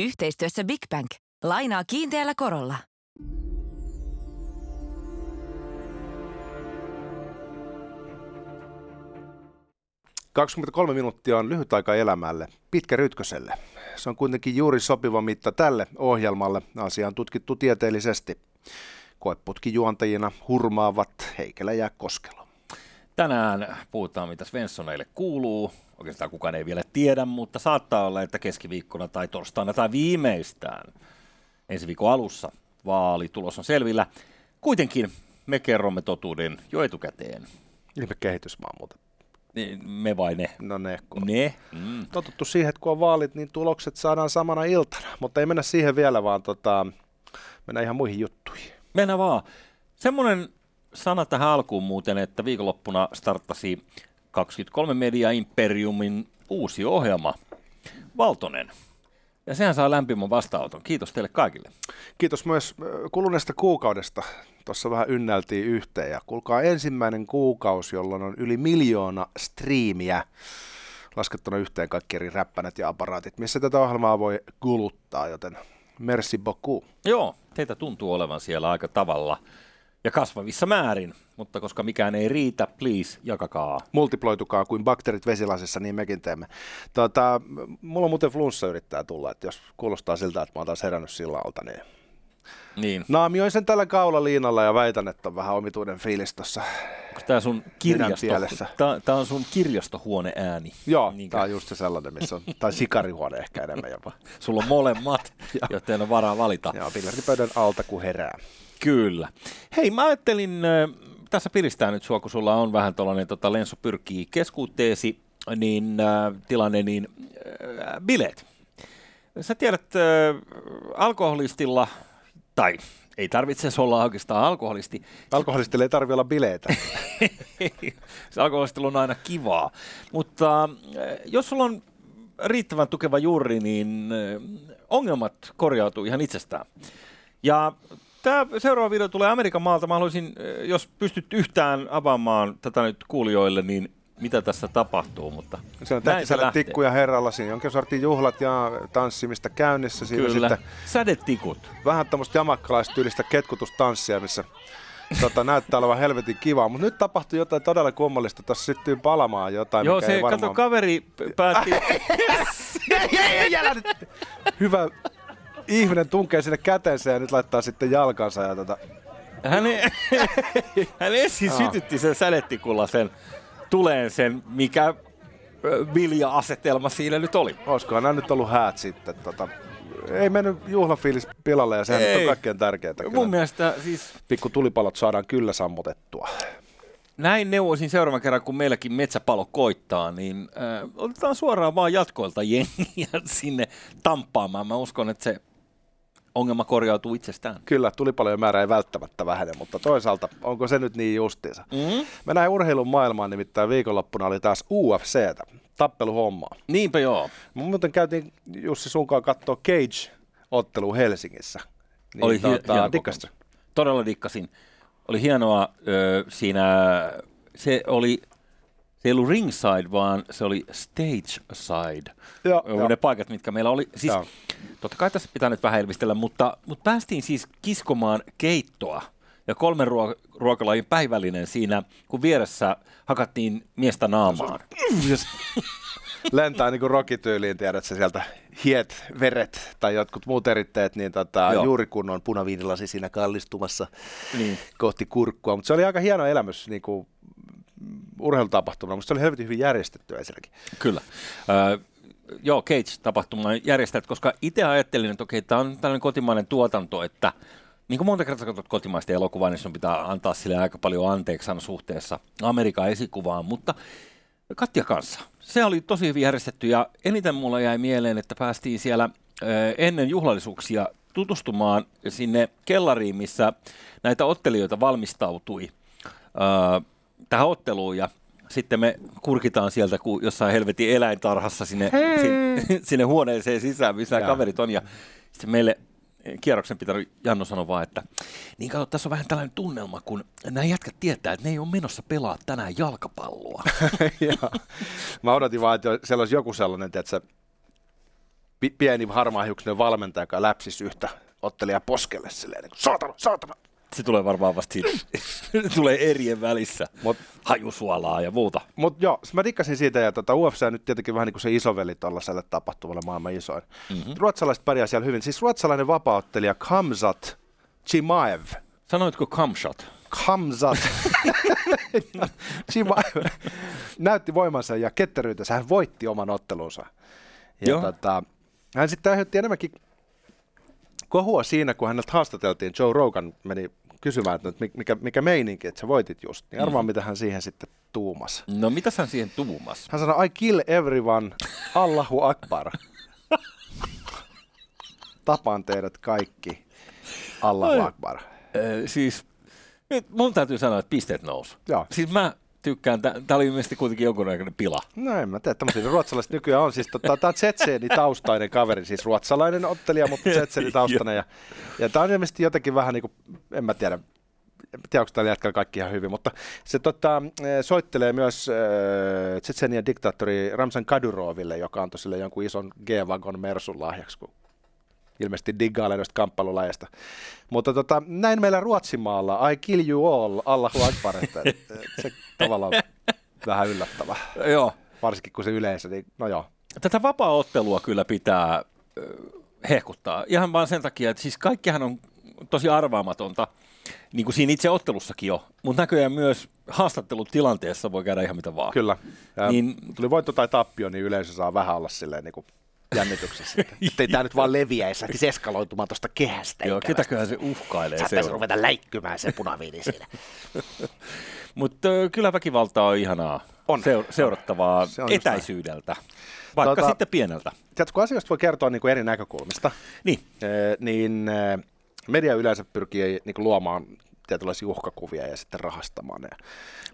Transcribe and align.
Yhteistyössä 0.00 0.64
Big 0.64 0.80
Bank. 0.90 1.06
Lainaa 1.44 1.84
kiinteällä 1.84 2.34
korolla.– 2.34 2.76
23 10.32 10.94
minuuttia 10.94 11.38
on 11.38 11.48
lyhyt 11.48 11.72
aika 11.72 11.94
elämälle, 11.94 12.48
pitkä 12.70 12.96
rytköselle. 12.96 13.54
Se 13.96 14.08
on 14.08 14.16
kuitenkin 14.16 14.56
juuri 14.56 14.80
sopiva 14.80 15.22
mitta 15.22 15.52
tälle 15.52 15.86
ohjelmalle. 15.98 16.62
Asia 16.76 17.06
on 17.06 17.14
tutkittu 17.14 17.56
tieteellisesti. 17.56 18.38
Koeputkijuontajina 19.18 20.32
hurmaavat 20.48 21.34
Heikelä 21.38 21.72
ja 21.72 21.90
Koskelo. 21.98 22.46
Tänään 23.16 23.76
puhutaan, 23.90 24.28
mitä 24.28 24.44
Svenssoneille 24.44 25.06
kuuluu. 25.14 25.72
Oikeastaan 26.00 26.30
kukaan 26.30 26.54
ei 26.54 26.64
vielä 26.64 26.82
tiedä, 26.92 27.24
mutta 27.24 27.58
saattaa 27.58 28.06
olla, 28.06 28.22
että 28.22 28.38
keskiviikkona 28.38 29.08
tai 29.08 29.28
torstaina 29.28 29.74
tai 29.74 29.90
viimeistään 29.90 30.92
ensi 31.68 31.86
viikon 31.86 32.12
alussa 32.12 32.52
vaalitulos 32.86 33.58
on 33.58 33.64
selvillä. 33.64 34.06
Kuitenkin 34.60 35.12
me 35.46 35.58
kerromme 35.58 36.02
totuuden 36.02 36.58
jo 36.72 36.82
etukäteen. 36.82 37.46
Ihme 37.96 38.14
kehitysmaa 38.20 38.70
muuten. 38.78 38.98
Niin, 39.54 39.88
me 39.88 40.16
vai 40.16 40.34
ne? 40.34 40.50
No 40.58 40.78
ne. 40.78 40.98
Kun 41.10 41.22
Ne? 41.26 41.54
Mm. 41.72 42.06
Totuttu 42.12 42.44
siihen, 42.44 42.68
että 42.68 42.80
kun 42.80 42.92
on 42.92 43.00
vaalit, 43.00 43.34
niin 43.34 43.48
tulokset 43.52 43.96
saadaan 43.96 44.30
samana 44.30 44.64
iltana. 44.64 45.06
Mutta 45.20 45.40
ei 45.40 45.46
mennä 45.46 45.62
siihen 45.62 45.96
vielä, 45.96 46.22
vaan 46.22 46.42
tota, 46.42 46.86
mennään 47.66 47.84
ihan 47.84 47.96
muihin 47.96 48.20
juttuihin. 48.20 48.72
Mennään 48.94 49.18
vaan. 49.18 49.42
Semmoinen 49.96 50.48
sana 50.94 51.26
tähän 51.26 51.48
alkuun 51.48 51.82
muuten, 51.82 52.18
että 52.18 52.44
viikonloppuna 52.44 53.08
starttasi 53.12 53.86
23 54.30 54.94
Media 54.94 55.30
Imperiumin 55.30 56.28
uusi 56.48 56.84
ohjelma, 56.84 57.34
Valtonen. 58.16 58.70
Ja 59.46 59.54
sehän 59.54 59.74
saa 59.74 59.90
lämpimän 59.90 60.30
vastaanoton. 60.30 60.82
Kiitos 60.84 61.12
teille 61.12 61.28
kaikille. 61.28 61.70
Kiitos 62.18 62.44
myös 62.46 62.74
kuluneesta 63.12 63.52
kuukaudesta. 63.52 64.22
Tuossa 64.64 64.90
vähän 64.90 65.10
ynnältiin 65.10 65.64
yhteen. 65.64 66.10
Ja 66.10 66.20
kuulkaa 66.26 66.62
ensimmäinen 66.62 67.26
kuukausi, 67.26 67.96
jolloin 67.96 68.22
on 68.22 68.34
yli 68.36 68.56
miljoona 68.56 69.26
striimiä 69.38 70.24
laskettuna 71.16 71.56
yhteen 71.56 71.88
kaikki 71.88 72.16
eri 72.16 72.30
räppänät 72.30 72.78
ja 72.78 72.88
aparaatit, 72.88 73.38
missä 73.38 73.60
tätä 73.60 73.78
ohjelmaa 73.78 74.18
voi 74.18 74.40
kuluttaa, 74.60 75.28
joten 75.28 75.58
merci 75.98 76.38
beaucoup. 76.38 76.84
Joo, 77.04 77.34
teitä 77.54 77.74
tuntuu 77.74 78.12
olevan 78.12 78.40
siellä 78.40 78.70
aika 78.70 78.88
tavalla 78.88 79.38
ja 80.04 80.10
kasvavissa 80.10 80.66
määrin, 80.66 81.14
mutta 81.36 81.60
koska 81.60 81.82
mikään 81.82 82.14
ei 82.14 82.28
riitä, 82.28 82.66
please, 82.78 83.18
jakakaa. 83.24 83.80
Multiploitukaa 83.92 84.64
kuin 84.64 84.84
bakteerit 84.84 85.26
vesilasissa, 85.26 85.80
niin 85.80 85.94
mekin 85.94 86.20
teemme. 86.20 86.46
Tota, 86.92 87.40
mulla 87.82 88.04
on 88.04 88.10
muuten 88.10 88.30
flunssa 88.30 88.66
yrittää 88.66 89.04
tulla, 89.04 89.30
että 89.30 89.46
jos 89.46 89.60
kuulostaa 89.76 90.16
siltä, 90.16 90.42
että 90.42 90.52
mä 90.54 90.60
oon 90.60 90.66
taas 90.66 90.82
herännyt 90.82 91.10
sillä 91.10 91.38
alta, 91.44 91.64
niin 91.64 91.80
Niin. 92.76 93.04
naamioin 93.08 93.50
sen 93.50 93.66
tällä 93.66 93.86
kaulaliinalla 93.86 94.62
ja 94.62 94.74
väitän, 94.74 95.08
että 95.08 95.28
on 95.28 95.34
vähän 95.36 95.54
omituinen 95.54 95.98
fiilis 95.98 96.34
tuossa. 96.34 96.62
Tämä 97.26 97.40
sun 97.40 97.62
kirjasto, 97.78 98.26
tää, 98.76 99.00
tää 99.00 99.14
on 99.14 99.26
sun 99.26 99.44
kirjastohuone 99.50 100.32
ääni. 100.36 100.72
Joo, 100.86 101.10
Niinkö? 101.10 101.32
tämä 101.34 101.44
on 101.44 101.50
just 101.50 101.68
se 101.68 101.74
sellainen, 101.74 102.14
missä 102.14 102.36
on, 102.36 102.42
tai 102.58 102.72
sikarihuone 102.72 103.36
ehkä 103.38 103.62
enemmän 103.64 103.90
jopa. 103.90 104.12
Sulla 104.40 104.62
on 104.62 104.68
molemmat, 104.68 105.32
joten 105.70 106.02
on 106.02 106.08
varaa 106.08 106.38
valita. 106.38 106.72
Joo, 106.74 106.90
billardipöydän 106.90 107.48
alta 107.56 107.82
kun 107.82 108.02
herää. 108.02 108.38
Kyllä. 108.80 109.28
Hei, 109.76 109.90
mä 109.90 110.06
ajattelin, 110.06 110.62
tässä 111.30 111.50
piristää 111.50 111.90
nyt 111.90 112.02
sua, 112.02 112.20
kun 112.20 112.30
sulla 112.30 112.54
on 112.54 112.72
vähän 112.72 112.94
tuollainen 112.94 113.26
tota, 113.26 113.52
lenso 113.52 113.76
pyrkii 113.76 114.26
keskuuteesi, 114.30 115.20
niin 115.56 116.00
äh, 116.00 116.42
tilanne, 116.48 116.82
niin 116.82 117.08
äh, 117.18 118.00
bileet. 118.00 118.46
Sä 119.40 119.54
tiedät, 119.54 119.96
äh, 119.96 120.36
alkoholistilla, 120.96 121.88
tai 122.54 122.78
ei 123.18 123.28
tarvitse 123.28 123.68
olla 123.78 124.04
oikeastaan 124.04 124.44
alkoholisti, 124.44 125.02
Alkoholistille 125.32 125.84
ei 125.84 125.88
tarvitse 125.88 126.12
olla 126.12 126.24
bileitä. 126.24 126.74
se 128.30 128.40
alkoholistilla 128.40 128.88
on 128.88 128.96
aina 128.96 129.14
kivaa, 129.14 129.70
mutta 130.12 130.64
äh, 130.64 131.18
jos 131.24 131.48
sulla 131.48 131.64
on 131.64 131.82
riittävän 132.44 132.88
tukeva 132.88 133.18
juuri, 133.18 133.60
niin 133.60 134.10
äh, 134.12 134.42
ongelmat 134.88 135.34
korjautuu 135.56 136.04
ihan 136.04 136.20
itsestään. 136.20 136.66
Ja 137.42 137.72
tämä 138.22 138.46
seuraava 138.58 138.90
video 138.90 139.08
tulee 139.08 139.28
Amerikan 139.30 139.62
maalta. 139.62 139.86
Mä 139.86 139.94
haluaisin, 139.94 140.24
äh, 140.24 140.64
jos 140.68 140.86
pystyt 140.98 141.32
yhtään 141.32 141.88
avaamaan 141.90 142.58
tätä 142.62 142.82
nyt 142.82 143.04
kuulijoille, 143.08 143.62
niin 143.62 143.90
mitä 144.20 144.42
tässä 144.42 144.68
tapahtuu, 144.68 145.30
mutta 145.30 145.58
Se 145.84 145.94
on 145.94 146.02
näin 146.04 146.14
tähtiselle 146.16 146.44
lähtee. 146.44 146.64
tikku 146.64 146.82
ja 146.82 146.90
herralla. 146.90 147.30
Siinä 147.30 147.50
jonkin 147.50 147.70
sortin 147.70 148.02
juhlat 148.02 148.40
ja 148.40 148.72
tanssimista 148.92 149.50
käynnissä. 149.50 150.06
Siinä 150.06 150.26
Kyllä, 150.26 150.48
sitten 150.48 150.68
sädetikut. 150.86 151.58
vähän 151.84 152.06
tämmöistä 152.06 152.38
jamakkalaistyyllistä 152.38 153.22
ketkutustanssia, 153.22 154.20
missä 154.20 154.44
tota, 155.20 155.44
näyttää 155.44 155.78
olevan 155.78 155.98
helvetin 155.98 156.36
kivaa. 156.40 156.68
Mutta 156.68 156.84
nyt 156.86 156.98
tapahtui 156.98 157.38
jotain 157.38 157.62
todella 157.62 157.92
kummallista. 157.92 158.42
Tuossa 158.42 158.64
syttyy 158.64 158.96
palamaan 158.96 159.54
jotain, 159.54 159.86
Joo, 159.86 159.96
mikä 159.96 160.06
se, 160.06 160.14
ei 160.14 160.22
varmaan... 160.22 160.40
kato, 160.40 160.54
kaveri 160.54 161.04
päätti. 161.36 161.70
Hyvä 164.60 164.88
ihminen 165.70 166.08
tunkee 166.08 166.42
sinne 166.42 166.58
käteensä 166.58 167.10
ja 167.10 167.18
nyt 167.18 167.32
laittaa 167.32 167.62
sitten 167.62 167.90
jalkansa. 167.90 168.42
Ja 168.42 168.56
tota... 168.56 168.76
hän, 169.44 169.66
e- 169.66 169.90
hän 171.00 171.14
ensin 171.14 171.50
sytytti 171.52 171.98
sen 171.98 172.14
sädetikulla 172.14 172.86
sen 172.86 173.10
tuleen 173.70 174.10
sen, 174.10 174.42
mikä 174.50 174.94
vilja-asetelma 175.94 176.88
siinä 176.88 177.18
nyt 177.18 177.34
oli. 177.34 177.56
Olisikohan 177.66 178.02
nämä 178.02 178.12
nyt 178.12 178.30
ollut 178.30 178.50
häät 178.50 178.78
sitten. 178.78 179.14
Tota... 179.14 179.48
Ei 180.10 180.30
mennyt 180.30 180.56
juhlafiilis 180.66 181.28
pilalle 181.44 181.76
ja 181.76 181.84
sehän 181.84 182.02
Ei. 182.02 182.12
nyt 182.12 182.20
on 182.20 182.26
kaikkein 182.26 182.58
tärkeintä. 182.58 183.02
Kyllä. 183.04 183.14
Mun 183.14 183.30
mielestä 183.30 183.74
siis 183.84 184.14
Pikku 184.28 184.48
tulipalot 184.50 184.96
saadaan 184.96 185.26
kyllä 185.26 185.52
sammutettua. 185.52 186.28
näin 187.16 187.50
neuvoisin 187.50 187.90
seuraavan 187.90 188.20
kerran, 188.20 188.42
kun 188.42 188.56
meilläkin 188.56 188.92
metsäpalo 188.92 189.44
koittaa, 189.52 190.12
niin 190.12 190.48
äh, 190.56 190.90
otetaan 190.96 191.34
suoraan 191.34 191.74
vaan 191.74 191.92
jatkoilta 191.92 192.42
jengiä 192.42 193.20
sinne 193.24 193.68
tamppaamaan. 194.02 194.66
Mä 194.66 194.76
uskon, 194.76 195.10
että 195.10 195.24
se 195.24 195.40
ongelma 196.34 196.64
korjautuu 196.64 197.14
itsestään. 197.14 197.56
Kyllä, 197.64 197.90
tulipalojen 197.96 198.40
määrä 198.40 198.60
ei 198.60 198.68
välttämättä 198.68 199.26
vähene, 199.26 199.52
mutta 199.58 199.78
toisaalta 199.78 200.28
onko 200.42 200.68
se 200.68 200.78
nyt 200.78 200.96
niin 200.96 201.14
justiinsa? 201.16 201.64
Mm? 201.72 202.06
Mennään 202.26 202.50
urheilun 202.50 202.88
maailmaan, 202.88 203.30
nimittäin 203.30 203.68
viikonloppuna 203.68 204.26
oli 204.26 204.40
taas 204.40 204.64
UFCtä, 204.70 205.42
tappeluhommaa. 205.76 206.56
Niinpä 206.68 206.98
joo. 206.98 207.30
Me 207.54 207.62
muuten 207.62 207.92
käytiin 207.92 208.32
Jussi 208.54 208.88
sunkaan 208.88 209.22
katsoa 209.22 209.56
Cage-ottelu 209.56 210.94
Helsingissä. 210.94 211.60
Niin, 212.14 212.24
Oli 212.24 212.34
hi- 212.34 212.42
hieno? 212.42 212.58
Todella 213.74 214.04
dikkasin. 214.06 214.48
Oli 215.08 215.22
hienoa 215.22 215.68
ö, 215.88 216.24
siinä, 216.28 216.64
se 217.56 217.82
oli, 217.86 218.22
se 219.00 219.08
ei 219.08 219.12
ollut 219.12 219.28
ringside, 219.28 219.90
vaan 219.92 220.24
se 220.30 220.44
oli 220.44 220.64
stage 220.72 221.44
side. 221.52 222.12
Joo, 222.44 222.88
ne 222.88 222.96
paikat, 222.96 223.28
mitkä 223.28 223.50
meillä 223.50 223.70
oli. 223.70 223.88
Siis, 223.96 224.12
Joo. 224.12 224.26
totta 224.80 224.96
kai 224.96 225.10
tässä 225.10 225.28
pitää 225.32 225.50
nyt 225.50 225.62
vähän 225.62 225.80
elvistellä, 225.80 226.14
mutta, 226.14 226.56
mutta 226.66 226.82
päästiin 226.82 227.22
siis 227.22 227.46
kiskomaan 227.62 228.22
keittoa 228.38 229.02
ja 229.46 229.54
kolmen 229.54 229.88
ruo- 229.88 230.20
ruokalajin 230.40 230.84
päivällinen 230.84 231.46
siinä, 231.46 231.82
kun 232.08 232.22
vieressä 232.22 232.76
hakattiin 233.06 233.64
miestä 233.76 234.08
naamaan. 234.08 234.60
lentää 236.32 236.70
niin 236.70 236.80
kuin 236.80 236.90
rokityyliin, 236.90 237.56
tiedät 237.56 237.84
sä 237.84 237.94
sieltä 237.94 238.22
hiet, 238.64 239.04
veret 239.20 239.76
tai 239.80 239.94
jotkut 239.94 240.26
muut 240.26 240.46
eritteet, 240.46 240.96
niin 240.96 241.12
tota, 241.12 241.50
Joo. 241.52 241.64
juuri 241.64 241.86
kun 241.86 242.10
on 242.10 242.22
punaviinilasi 242.22 242.86
siinä 242.86 243.08
kallistumassa 243.08 243.86
Niin. 244.38 244.58
kohti 244.78 245.06
kurkkua. 245.06 245.56
Mutta 245.56 245.66
se 245.66 245.72
oli 245.72 245.84
aika 245.84 246.00
hieno 246.00 246.26
elämys 246.26 246.68
niin 246.68 246.82
kuin 246.82 247.06
urheilutapahtumana, 248.20 248.96
mutta 248.96 249.08
se 249.08 249.14
oli 249.14 249.20
helvetin 249.20 249.44
hyvin 249.44 249.58
järjestetty 249.58 250.16
ensinnäkin. 250.16 250.52
Kyllä. 250.78 251.00
Ö, 251.48 251.78
joo, 252.42 252.62
Cage-tapahtuman 252.62 253.60
järjestäjät, 253.64 254.06
koska 254.06 254.32
itse 254.42 254.64
ajattelin, 254.64 255.10
että 255.10 255.24
okei, 255.24 255.42
tämä 255.42 255.60
on 255.60 255.76
tällainen 255.76 256.00
kotimainen 256.00 256.46
tuotanto, 256.46 257.02
että 257.02 257.32
niin 257.88 257.98
kuin 257.98 258.06
monta 258.06 258.24
kertaa 258.24 258.46
katsot 258.46 258.68
kotimaista 258.68 259.12
elokuvaa, 259.12 259.50
niin 259.50 259.58
sun 259.58 259.72
pitää 259.72 260.10
antaa 260.10 260.34
sille 260.34 260.56
aika 260.56 260.78
paljon 260.78 261.12
anteeksi 261.12 261.50
suhteessa 261.58 262.20
Amerikan 262.42 262.88
esikuvaan, 262.90 263.44
mutta 263.44 263.74
Katja 264.56 264.84
kanssa. 264.84 265.20
Se 265.40 265.64
oli 265.64 265.80
tosi 265.80 266.06
hyvin 266.06 266.22
järjestetty 266.22 266.66
ja 266.66 266.88
eniten 267.04 267.34
mulla 267.34 267.60
jäi 267.60 267.78
mieleen, 267.78 268.18
että 268.18 268.34
päästiin 268.34 268.78
siellä 268.78 269.10
ennen 269.78 270.08
juhlallisuuksia 270.08 270.88
tutustumaan 271.14 271.86
sinne 272.08 272.48
kellariin, 272.64 273.16
missä 273.16 273.52
näitä 274.02 274.24
ottelijoita 274.24 274.80
valmistautui 274.80 275.68
ö, 276.04 276.80
tähän 277.28 277.48
otteluun 277.48 277.96
ja 277.96 278.08
sitten 278.48 278.80
me 278.80 278.98
kurkitaan 279.22 279.70
sieltä 279.70 279.98
kuin 279.98 280.24
jossain 280.24 280.52
helvetin 280.52 280.90
eläintarhassa 280.90 281.64
sinne, 281.64 281.90
sinne, 282.20 282.80
sinne 282.88 283.04
huoneeseen 283.04 283.60
sisään, 283.60 283.96
missä 283.96 284.16
nämä 284.16 284.26
Jaa. 284.26 284.34
kaverit 284.34 284.60
on. 284.60 284.70
Ja 284.70 284.82
sitten 285.32 285.50
meille 285.50 285.78
kierroksen 286.40 286.78
pitänyt 286.78 287.10
Janno 287.24 287.44
sanoa 287.44 287.66
vaan, 287.66 287.82
että 287.82 288.02
niin 288.58 288.70
kato, 288.70 288.86
tässä 288.86 289.08
on 289.08 289.10
vähän 289.10 289.26
tällainen 289.28 289.54
tunnelma, 289.54 290.00
kun 290.00 290.24
nämä 290.44 290.64
jätkät 290.64 290.94
tietää, 291.00 291.32
että 291.32 291.44
ne 291.44 291.50
ei 291.50 291.58
ole 291.58 291.68
menossa 291.72 292.02
pelaa 292.02 292.38
tänään 292.46 292.78
jalkapalloa. 292.78 293.62
Joo. 294.20 294.50
Mä 295.22 295.34
odotin 295.34 295.60
vaan, 295.60 295.74
että 295.74 295.98
siellä 296.04 296.22
olisi 296.22 296.34
joku 296.34 296.52
sellainen, 296.52 296.90
pi- 298.60 298.74
pieni 298.78 299.04
harmaahiuksinen 299.10 299.78
valmentaja, 299.78 300.22
joka 300.22 300.42
läpsisi 300.42 300.84
yhtä 300.84 301.08
ottelija 301.42 301.80
poskelle 301.80 302.30
silleen, 302.30 302.62
niin 302.62 302.70
kuin, 302.70 302.80
saatana, 302.80 303.14
saatana. 303.16 303.54
Se 303.96 304.02
tulee 304.02 304.24
varmaan 304.24 304.56
vasta 304.56 304.72
siitä. 304.72 304.88
tulee 305.74 306.10
erien 306.10 306.40
välissä. 306.40 306.86
Mut, 307.02 307.16
Hajusuolaa 307.44 308.20
ja 308.20 308.30
muuta. 308.30 308.60
mut 308.76 309.02
joo, 309.02 309.18
mä 309.32 309.44
dikkasin 309.44 309.76
siitä, 309.76 309.98
ja 309.98 310.12
tota, 310.12 310.34
UFC 310.34 310.62
on 310.62 310.72
nyt 310.72 310.84
tietenkin 310.84 311.14
vähän 311.14 311.26
niin 311.26 311.32
kuin 311.32 311.40
se 311.40 311.54
isoveli 311.54 311.94
tuollaiselle 311.94 312.42
tapahtumalle 312.50 313.00
maailman 313.06 313.32
isoin. 313.34 313.62
Mm-hmm. 313.90 314.14
Ruotsalaiset 314.18 314.64
pärjää 314.64 314.86
siellä 314.86 315.06
hyvin. 315.06 315.22
Siis 315.22 315.42
ruotsalainen 315.42 315.86
vapaaottelija 315.86 316.54
Kamzat 316.54 317.38
Chimaev, 317.86 318.42
Sanoitko 318.90 319.26
camshot? 319.26 319.86
Kamzat 320.26 320.78
Chimaev 322.72 323.26
näytti 323.98 324.34
voimansa 324.34 324.76
ja 324.76 324.90
ketteryytensä. 324.90 325.54
Hän 325.54 325.68
voitti 325.68 326.06
oman 326.06 326.30
ottelunsa. 326.30 326.86
Ja 327.60 327.68
Joo. 327.68 327.80
tota, 327.80 328.22
hän 328.76 328.88
sitten 328.88 329.10
aiheutti 329.10 329.38
enemmänkin 329.38 329.72
kohua 331.10 331.42
siinä, 331.42 331.74
kun 331.74 331.88
häneltä 331.88 332.12
haastateltiin. 332.12 332.72
Joe 332.78 332.92
Rogan 332.92 333.34
meni 333.44 333.70
kysymään, 334.00 334.40
että 334.44 334.66
mikä, 334.76 334.96
mikä 335.00 335.22
meininki, 335.22 335.68
että 335.68 335.80
sä 335.80 335.88
voitit 335.88 336.22
just. 336.22 336.46
Niin 336.50 336.62
arvaa, 336.62 336.82
mm. 336.82 336.86
mitä 336.86 337.00
hän 337.00 337.16
siihen 337.16 337.42
sitten 337.42 337.68
tuumasi. 337.92 338.44
No 338.46 338.70
mitä 338.70 338.90
hän 338.96 339.08
siihen 339.08 339.30
tuumas? 339.36 339.88
Hän 339.90 340.00
sanoi, 340.00 340.26
I 340.26 340.28
kill 340.30 340.60
everyone, 340.66 341.30
Allahu 341.74 342.22
Akbar. 342.22 342.70
Tapaan 345.24 345.64
teidät 345.64 345.98
kaikki, 345.98 346.64
Allahu. 347.42 347.80
Akbar. 347.80 348.18
Ö, 348.56 348.88
siis 348.88 349.24
nyt 349.90 350.10
mun 350.10 350.34
täytyy 350.34 350.58
sanoa, 350.58 350.78
että 350.78 350.90
pisteet 350.90 351.22
nousi. 351.22 351.56
Joo. 351.68 351.86
Siis 351.90 352.10
mä 352.10 352.34
tykkään, 352.62 353.02
tämä 353.02 353.36
oli 353.36 353.46
ilmeisesti 353.46 353.76
kuitenkin 353.76 354.04
jonkunnäköinen 354.04 354.54
pila. 354.54 354.78
No 354.96 355.20
en 355.20 355.28
mä 355.28 355.40
tiedä, 355.40 355.54
tämmöisiä 355.54 355.84
ruotsalaiset 355.84 356.32
nykyään 356.32 356.62
on. 356.62 356.72
Siis 356.72 356.86
tota, 356.92 357.16
tää 357.16 357.28
on 357.28 357.34
Tsetseeni 357.34 357.88
taustainen 357.88 358.50
kaveri, 358.50 358.84
siis 358.84 359.04
ruotsalainen 359.04 359.64
ottelija, 359.64 360.06
mutta 360.06 360.30
Tsetseeni 360.30 360.72
taustainen. 360.72 361.16
Ja, 361.16 361.24
ja 361.78 361.88
tää 361.88 362.02
on 362.02 362.10
ilmeisesti 362.10 362.42
jotenkin 362.42 362.74
vähän 362.74 362.94
niin 362.94 363.02
kuin, 363.02 363.12
en 363.52 363.64
mä 363.64 363.74
tiedä, 363.74 363.98
en 364.74 364.80
tiedä, 364.90 365.02
onko 365.02 365.10
tällä 365.12 365.30
jätkällä 365.30 365.52
kaikki 365.52 365.78
ihan 365.78 365.92
hyvin, 365.92 366.10
mutta 366.10 366.30
se 366.64 366.78
tota, 366.78 367.22
eh, 367.42 367.64
soittelee 367.64 368.12
myös 368.12 368.48
äh, 368.48 369.40
Tsetsenian 369.40 369.86
diktaattori 369.86 370.50
Ramsan 370.54 370.84
Kadyroville, 370.84 371.58
joka 371.58 371.82
antoi 371.82 371.98
sille 371.98 372.18
jonkun 372.18 372.44
ison 372.44 372.70
G-Wagon 372.86 373.40
Mersun 373.40 373.80
lahjaksi, 373.80 374.18
kun 374.18 374.30
ilmeisesti 375.20 375.58
diggailee 375.58 375.96
noista 375.96 376.12
kamppailulajista. 376.14 376.86
Mutta 377.50 377.74
tota, 377.74 378.02
näin 378.06 378.40
meillä 378.40 378.60
Ruotsimaalla, 378.60 379.50
I 379.50 379.56
kill 379.56 379.88
you 379.88 380.12
all, 380.14 380.40
Allahu 380.44 380.82
Akbar, 380.82 381.14
että, 381.24 381.42
että 381.44 381.74
se 382.02 382.12
tavallaan 382.38 382.72
vähän 383.46 383.68
yllättävää 383.68 384.16
Joo. 384.46 384.72
varsinkin 385.02 385.32
kun 385.32 385.44
se 385.44 385.50
yleensä, 385.50 385.88
niin 385.88 386.04
no 386.18 386.28
joo. 386.28 386.46
Tätä 386.80 387.02
vapaa-ottelua 387.02 387.80
kyllä 387.80 388.04
pitää 388.04 388.64
hehkuttaa. 389.68 390.24
Ihan 390.28 390.52
vaan 390.52 390.66
sen 390.66 390.82
takia, 390.82 391.10
että 391.10 391.22
siis 391.22 391.38
kaikkihan 391.38 391.82
on 391.82 391.98
tosi 392.50 392.68
arvaamatonta, 392.68 393.48
niin 394.12 394.24
kuin 394.24 394.34
siinä 394.34 394.52
itse 394.52 394.70
ottelussakin 394.70 395.26
jo, 395.26 395.46
mutta 395.62 395.82
näköjään 395.82 396.12
myös 396.12 396.48
haastattelutilanteessa 396.68 397.92
voi 397.92 398.04
käydä 398.04 398.22
ihan 398.22 398.36
mitä 398.36 398.56
vaan. 398.56 398.72
Kyllä. 398.72 398.96
Ja 399.36 399.48
Niin- 399.50 399.66
niin, 399.66 399.94
tuli 399.94 400.10
voitto 400.10 400.32
tai 400.32 400.48
tappio, 400.48 400.88
niin 400.88 401.04
yleensä 401.04 401.32
saa 401.32 401.54
vähän 401.54 401.76
olla 401.76 401.88
silleen 401.88 402.24
niin 402.24 402.32
kuin 402.32 402.46
jännityksessä. 402.96 403.60
Että 403.60 404.02
ei 404.02 404.08
tämä 404.08 404.22
nyt 404.22 404.36
vaan 404.36 404.52
leviäisi, 404.52 405.04
että 405.04 405.26
eskaloitumaan 405.26 405.88
tuosta 405.88 406.08
kehästä. 406.08 406.64
Joo, 406.68 406.78
ikävästi. 406.78 406.86
ketäköhän 406.86 407.26
se 407.26 407.36
uhkailee 407.40 407.98
Saattaisi 407.98 408.30
ruveta 408.30 408.62
läikkymään 408.62 409.18
se 409.18 409.32
punaviini 409.32 409.82
siinä. 409.82 410.06
Mutta 411.54 411.88
kyllä 412.12 412.32
väkivalta 412.32 412.82
on 412.82 412.96
ihanaa 412.96 413.40
On. 413.68 413.80
Seur- 413.80 414.04
seurattavaa 414.12 414.86
Se 414.86 415.02
on 415.02 415.12
etäisyydeltä, 415.12 415.96
vaikka 416.56 416.82
Tota- 416.82 416.88
sitten 416.88 417.08
pieneltä. 417.08 417.50
Tiedätkö, 417.74 417.92
kun 417.94 418.02
asioista 418.02 418.28
voi 418.28 418.38
kertoa 418.38 418.70
niin 418.70 418.80
kuin 418.80 418.90
eri 418.92 419.04
näkökulmista, 419.04 419.70
Niin, 420.04 420.18
eh, 420.42 420.76
niin 420.80 421.28
eh, 421.28 421.64
media 422.08 422.34
yleensä 422.34 422.64
pyrkii 422.72 423.20
niin 423.24 423.34
kuin 423.34 423.44
luomaan 423.44 423.86
tietynlaisia 424.26 424.68
uhkakuvia 424.68 425.26
ja 425.26 425.36
sitten 425.36 425.60
rahastamaan 425.60 426.20
ne. 426.22 426.28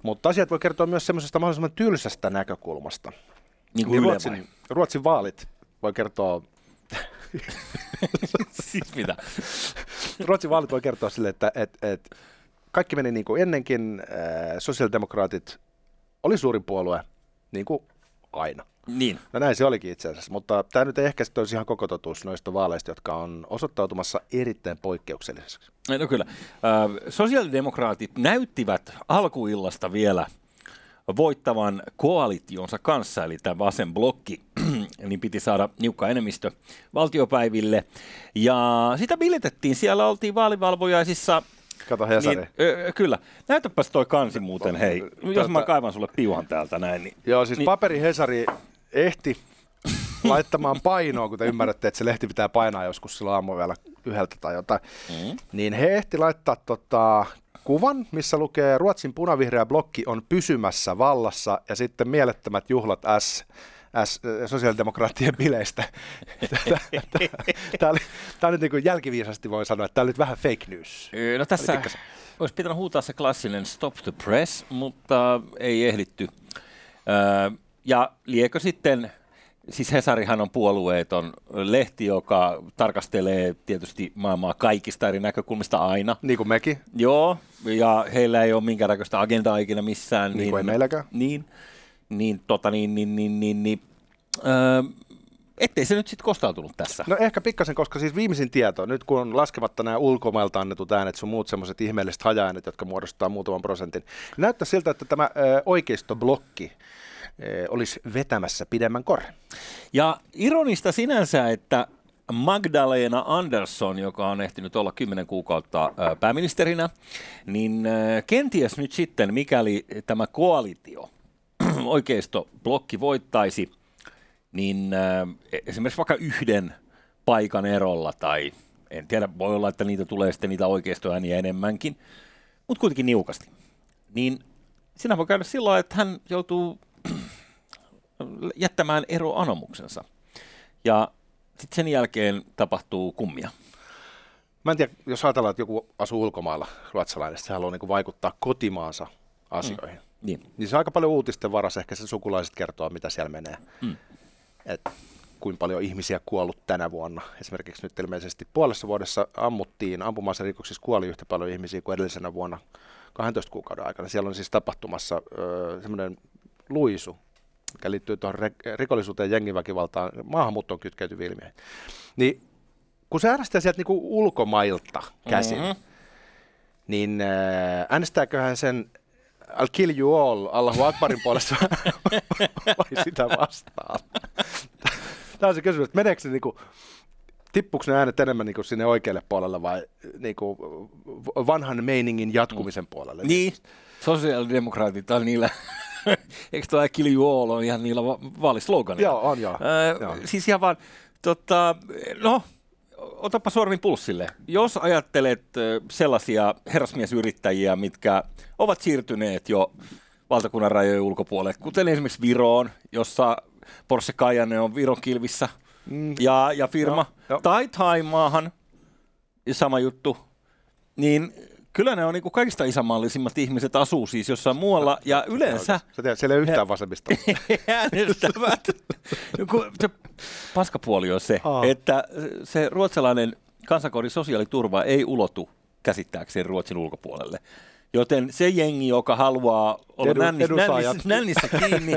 Mutta 0.03 0.29
asiat 0.29 0.51
voi 0.51 0.59
kertoa 0.59 0.87
myös 0.87 1.07
semmoisesta 1.07 1.39
mahdollisimman 1.39 1.73
tylsästä 1.73 2.31
näkökulmasta. 2.31 3.13
niin 3.75 3.87
kuin 3.87 3.93
Niin 3.93 4.03
Ruotsin, 4.03 4.33
vai? 4.33 4.43
Ruotsin 4.71 5.05
vaalit 5.05 5.49
voi 5.83 5.93
kertoa 5.93 6.43
siis 8.63 8.95
mitä? 8.95 9.17
Ruotsin 10.25 10.51
vaalit 10.51 10.73
voi 10.73 10.81
kertoa 10.81 11.11
sille, 11.11 11.29
että 11.29 11.53
et, 11.55 11.79
et 11.83 12.11
kaikki 12.73 12.97
meni 12.97 13.13
niin 13.13 13.25
kuin 13.25 13.43
ennenkin, 13.43 14.03
äh, 14.11 14.57
sosiaalidemokraatit 14.59 15.59
oli 16.23 16.39
suurin 16.39 16.65
puolue, 16.65 17.01
niin 17.53 17.65
kuin 17.65 17.83
aina. 18.33 18.65
Niin, 18.87 19.19
No 19.33 19.41
näin 19.41 19.57
se 19.57 19.65
olikin 19.65 19.93
itse 19.93 20.09
asiassa, 20.09 20.33
mutta 20.33 20.65
tämä 20.73 20.85
nyt 20.85 20.99
ei 20.99 21.07
ehkä 21.07 21.25
sitten 21.25 21.43
olisi 21.43 21.55
ihan 21.55 21.67
koko 21.67 21.89
totuus 21.89 22.25
noista 22.25 22.53
vaaleista, 22.53 22.91
jotka 22.91 23.15
on 23.15 23.47
osoittautumassa 23.51 24.21
erittäin 24.33 24.79
poikkeukselliseksi. 24.79 25.71
no 25.99 26.07
kyllä. 26.07 26.25
Ö, 26.29 27.11
Sosiaalidemokraatit 27.11 28.19
näyttivät 28.19 28.95
alkuillasta 29.09 29.93
vielä 29.93 30.27
voittavan 31.17 31.83
koalitionsa 31.97 32.79
kanssa, 32.79 33.25
eli 33.25 33.37
tämä 33.43 33.59
vasen 33.59 33.95
blokki, 33.95 34.41
niin 35.07 35.21
piti 35.21 35.41
saada 35.41 35.69
niukka 35.81 36.09
enemmistö 36.09 36.51
valtiopäiville. 36.95 37.85
Ja 38.35 38.93
sitä 38.97 39.17
bilitettiin, 39.17 39.77
siellä 39.77 40.07
oltiin 40.07 40.35
vaalivalvojaisissa. 40.35 41.43
Kato 41.89 42.07
Hesari. 42.07 42.37
Niin, 42.37 42.49
ö, 42.61 42.93
kyllä. 42.95 43.19
Näytäpäs 43.49 43.91
toi 43.91 44.07
kansi 44.07 44.41
muuten, 44.41 44.77
hei. 44.77 45.03
Jos 45.35 45.49
mä 45.49 45.63
kaivan 45.63 45.93
sulle 45.93 46.09
piuhan 46.17 46.47
täältä 46.47 46.79
näin, 46.79 47.05
niin 47.05 47.17
Joo, 47.27 47.47
siis 47.47 47.59
Niin. 47.59 47.65
paperi 47.67 48.01
Hesari 48.01 48.47
ehti 48.93 49.37
laittamaan 50.25 50.81
painoa, 50.83 51.29
kun 51.29 51.39
te 51.39 51.47
ymmärrätte, 51.47 51.89
että 51.89 51.99
se 51.99 52.05
lehti 52.05 52.27
pitää 52.27 52.49
painaa 52.49 52.85
joskus 52.85 53.19
silloin 53.19 53.35
aamu 53.35 53.57
vielä 53.57 53.75
yhdeltä 54.07 54.37
tai 54.41 54.55
jotain. 54.55 54.81
Mm. 55.09 55.37
Niin 55.53 55.73
he 55.73 55.97
ehti 55.97 56.19
laittaa 56.19 56.57
tota, 56.67 57.27
kuvan, 57.65 58.07
missä 58.13 58.37
lukee 58.39 58.79
Ruotsin 58.79 59.15
punavihreä 59.15 59.67
blokki 59.67 60.03
on 60.07 60.23
pysymässä 60.29 60.99
vallassa 60.99 61.61
ja 61.69 61.77
sitten 61.77 62.09
mielettömät 62.09 62.71
juhlat 62.71 63.03
S, 63.19 63.45
S 64.05 64.21
sosiaalidemokraattien 64.47 65.37
bileistä. 65.37 65.85
Tämä 67.79 67.93
on 68.43 68.53
nyt 68.53 68.61
niin 68.61 68.85
jälkiviisasti 68.85 69.51
voi 69.51 69.67
sanoa, 69.67 69.87
että 69.87 69.95
tämä 69.95 70.03
on 70.03 70.07
nyt 70.07 70.19
vähän 70.19 70.37
fake 70.37 70.65
news. 70.69 71.11
No 71.39 71.47
tässä 71.47 71.83
olisi 72.41 72.55
pitänyt 72.55 72.77
huutaa 72.77 73.03
se 73.03 73.13
klassinen 73.13 73.67
stop 73.67 73.95
the 73.95 74.13
press, 74.25 74.65
mutta 74.71 75.41
ei 75.61 75.89
ehditty. 75.89 76.29
Ja 77.85 78.13
liekö 78.27 78.61
sitten, 78.61 79.13
siis 79.71 79.93
Hesarihan 79.93 80.41
on 80.41 80.51
puolueeton 80.51 81.33
lehti, 81.53 82.05
joka 82.05 82.63
tarkastelee 82.77 83.57
tietysti 83.67 84.13
maailmaa 84.15 84.55
kaikista 84.55 85.09
eri 85.09 85.21
näkökulmista 85.21 85.79
aina. 85.79 86.17
Niin 86.23 86.37
kuin 86.37 86.49
mekin. 86.49 86.79
Joo, 86.97 87.39
ja 87.65 88.07
heillä 88.15 88.45
ei 88.45 88.53
ole 88.53 88.65
minkäännäköistä 88.65 89.21
agendaa 89.21 89.59
ikinä 89.59 89.83
missään. 89.83 90.33
Niin 90.33 90.51
kuin 90.51 90.61
ei 90.61 90.65
meilläkään. 90.65 91.05
Niin, 91.13 91.45
niin, 92.09 92.41
tota, 92.47 92.71
niin, 92.71 92.95
niin, 92.95 93.17
niin, 93.17 93.41
niin, 93.41 93.63
niin 93.63 93.81
öö, 94.47 94.83
ettei 95.59 95.85
se 95.85 95.95
nyt 95.95 96.09
sitten 96.09 96.25
kostautunut 96.25 96.73
tässä. 96.77 97.05
No 97.07 97.17
ehkä 97.21 97.41
pikkasen, 97.41 97.75
koska 97.75 97.99
siis 97.99 98.17
viimeisin 98.17 98.51
tieto, 98.51 98.87
nyt 98.87 99.05
kun 99.05 99.21
on 99.21 99.37
laskematta 99.37 99.83
nämä 99.83 99.97
ulkomailta 99.97 100.61
annetut 100.61 100.93
äänet, 100.93 101.15
sun 101.15 101.29
muut 101.29 101.49
semmoiset 101.49 101.81
ihmeelliset 101.81 102.23
hajaäänet, 102.23 102.67
jotka 102.67 102.85
muodostaa 102.85 103.29
muutaman 103.29 103.63
prosentin, 103.63 104.05
näyttää 104.37 104.67
siltä, 104.67 104.91
että 104.91 105.05
tämä 105.05 105.31
ö, 105.37 105.63
oikeistoblokki 105.67 106.73
ö, 107.43 107.67
olisi 107.71 108.01
vetämässä 108.15 108.67
pidemmän 108.67 109.05
korren. 109.05 109.35
Ja 109.93 110.21
ironista 110.33 110.93
sinänsä, 110.93 111.51
että 111.51 111.87
Magdalena 112.33 113.25
Andersson, 113.27 113.99
joka 113.99 114.27
on 114.27 114.41
ehtinyt 114.41 114.77
olla 114.77 114.93
10 114.93 115.27
kuukautta 115.27 115.93
pääministerinä, 116.21 116.89
niin 117.47 117.89
kenties 118.27 118.79
nyt 118.79 118.93
sitten, 118.93 119.35
mikäli 119.35 119.87
tämä 120.07 120.27
koalitio, 120.27 121.11
oikeistoblokki 121.89 123.01
voittaisi, 123.01 123.73
niin 124.53 124.95
ö, 124.95 125.27
esimerkiksi 125.67 125.97
vaikka 125.97 126.15
yhden 126.15 126.75
paikan 127.25 127.67
erolla, 127.67 128.13
tai 128.13 128.53
en 128.91 129.07
tiedä, 129.07 129.29
voi 129.39 129.57
olla, 129.57 129.69
että 129.69 129.85
niitä 129.85 130.05
tulee 130.05 130.33
sitten 130.33 130.51
niitä 130.51 130.67
oikeistoääniä 130.67 131.39
enemmänkin, 131.39 131.99
mutta 132.69 132.81
kuitenkin 132.81 133.07
niukasti, 133.07 133.51
niin 134.15 134.39
siinä 134.97 135.17
voi 135.17 135.27
käydä 135.27 135.45
sillä 135.45 135.79
että 135.79 135.95
hän 135.95 136.21
joutuu 136.31 136.79
jättämään 138.57 139.05
eroanomuksensa. 139.09 140.05
Ja 140.85 141.11
sitten 141.59 141.77
sen 141.77 141.89
jälkeen 141.89 142.43
tapahtuu 142.57 143.13
kummia. 143.13 143.51
Mä 144.65 144.71
en 144.71 144.77
tiedä, 144.77 144.93
jos 145.07 145.25
ajatellaan, 145.25 145.51
että 145.51 145.63
joku 145.63 145.89
asuu 145.99 146.23
ulkomailla, 146.23 146.67
ruotsalainen, 146.93 147.39
se 147.39 147.53
haluaa 147.53 147.71
niin 147.71 147.89
vaikuttaa 147.89 148.33
kotimaansa 148.41 149.07
asioihin. 149.51 149.97
Mm. 149.97 150.03
Niin. 150.27 150.53
Niin 150.57 150.69
se 150.69 150.77
on 150.77 150.79
aika 150.79 150.91
paljon 150.91 151.13
uutisten 151.13 151.53
varassa, 151.53 151.81
ehkä 151.81 151.95
se 151.95 152.07
sukulaiset 152.07 152.55
kertoo, 152.55 152.91
mitä 152.91 153.11
siellä 153.11 153.29
menee. 153.29 153.57
Mm. 153.83 153.97
Et 154.67 154.81
kuinka 155.41 155.59
paljon 155.59 155.83
ihmisiä 155.83 156.21
kuollut 156.27 156.67
tänä 156.67 156.91
vuonna. 156.91 157.23
Esimerkiksi 157.41 157.83
nyt 157.83 157.99
ilmeisesti 157.99 158.49
puolessa 158.53 158.89
vuodessa 158.89 159.29
ammuttiin, 159.37 160.03
ampuma-aserikoksissa 160.03 160.83
kuoli 160.83 161.07
yhtä 161.07 161.25
paljon 161.27 161.51
ihmisiä 161.51 161.81
kuin 161.81 161.95
edellisenä 161.95 162.35
vuonna 162.35 162.59
12 163.13 163.53
kuukauden 163.53 163.87
aikana. 163.87 164.09
Siellä 164.09 164.29
on 164.29 164.35
siis 164.35 164.51
tapahtumassa 164.51 165.23
öö, 165.39 165.81
semmoinen 165.83 166.17
luisu, 166.69 167.17
mikä 167.75 167.91
liittyy 167.91 168.17
tuohon 168.17 168.39
rikollisuuteen, 168.77 169.31
jengiväkivaltaan, 169.31 170.13
maahanmuuttoon 170.25 170.81
kytkeytyviin 170.81 171.33
ilmiöihin. 171.33 171.57
Niin 172.17 172.41
kun 173.11 173.21
se 173.21 173.29
äänestää 173.29 173.61
sieltä 173.61 173.79
niinku 173.79 174.19
ulkomailta 174.19 175.03
käsin, 175.29 175.59
mm-hmm. 175.59 175.83
niin 176.87 177.21
äänestääköhän 177.89 178.57
sen 178.57 178.91
I'll 179.51 179.69
kill 179.73 179.99
you 179.99 180.15
all 180.15 180.49
Allahu 180.53 180.83
Akbarin 180.83 181.21
puolesta 181.23 181.57
vai 182.79 183.05
sitä 183.05 183.29
vastaan? 183.29 184.01
Tämä 185.39 185.49
on 185.49 185.55
se 185.55 185.63
kysymys, 185.63 185.85
että 185.85 185.97
meneekö 185.97 186.23
se 186.23 186.29
niinku, 186.29 186.59
tippuuko 187.53 187.85
ne 187.87 187.97
äänet 187.97 188.21
enemmän 188.21 188.47
niinku 188.47 188.63
sinne 188.63 188.87
oikealle 188.87 189.23
puolelle 189.29 189.63
vai 189.63 189.83
niinku 190.19 190.57
vanhan 191.37 191.85
meiningin 191.85 192.35
jatkumisen 192.35 192.85
mm. 192.85 192.89
puolelle? 192.91 193.23
Niin, 193.23 193.53
sosiaalidemokraatit 194.01 195.11
on 195.11 195.25
niillä 195.25 195.51
Eikö 196.53 196.67
tuo 196.71 196.81
Kill 196.93 197.13
You 197.13 197.43
All 197.43 197.51
on 197.51 197.65
ihan 197.65 197.83
niillä 197.83 198.05
va- 198.05 198.19
vaalisloganilla? 198.43 199.09
Joo, 199.09 199.21
on 199.31 199.41
joo. 199.41 199.55
Äh, 199.55 200.01
joo. 200.01 200.17
Siis 200.25 200.49
ihan 200.49 200.61
vaan, 200.61 200.77
tota, 201.23 201.75
no, 202.23 202.43
otapa 203.17 203.51
sormin 203.51 203.81
pulssille. 203.81 204.27
Jos 204.49 204.77
ajattelet 204.77 205.43
sellaisia 205.91 206.55
herrasmiesyrittäjiä, 206.73 207.77
mitkä 207.77 208.23
ovat 208.59 208.81
siirtyneet 208.81 209.49
jo 209.49 209.73
valtakunnan 210.31 210.71
rajojen 210.71 211.01
ulkopuolelle, 211.01 211.55
kuten 211.61 211.89
esimerkiksi 211.89 212.21
Viroon, 212.21 212.71
jossa 212.93 213.37
Porsche 213.89 214.13
Cayenne 214.13 214.61
on 214.61 214.75
Viron 214.75 215.01
kilvissä, 215.01 215.49
mm. 215.91 216.15
ja, 216.21 216.53
ja 216.57 216.69
firma, 216.69 217.07
jo, 217.29 217.37
jo. 217.37 217.41
tai 217.41 217.69
Taimaahan, 217.69 218.53
sama 219.53 219.79
juttu, 219.79 220.17
niin 220.97 221.33
kyllä 221.73 221.97
ne 221.97 222.05
on 222.05 222.15
niin 222.15 222.33
kaikista 222.33 222.65
isänmaallisimmat 222.65 223.39
ihmiset 223.39 223.77
asuu 223.77 224.07
siis 224.07 224.29
jossain 224.29 224.57
muualla, 224.57 224.99
ja 225.05 225.25
yleensä... 225.29 225.81
Sä 225.93 226.03
tiedät, 226.03 226.19
siellä 226.19 226.37
ei 226.37 226.43
yhtään 226.43 226.69
vasemmista. 226.69 227.15
äänestävät. 227.69 228.61
se 229.81 229.91
paskapuoli 230.55 231.13
on 231.13 231.21
se, 231.21 231.41
Aa. 231.45 231.65
että 231.65 232.05
se 232.45 232.69
ruotsalainen 232.69 233.37
kansakoodin 233.67 234.11
sosiaaliturva 234.11 234.83
ei 234.83 235.05
ulotu 235.05 235.51
käsittääkseen 235.83 236.47
Ruotsin 236.47 236.77
ulkopuolelle. 236.77 237.39
Joten 237.93 238.33
se 238.33 238.49
jengi, 238.49 238.89
joka 238.89 239.17
haluaa 239.17 239.79
olla 239.97 240.11
Edu, 240.11 240.21
nännissä, 240.21 240.55
nännissä, 240.55 241.09
nännissä 241.15 241.49
kiinni, 241.49 241.93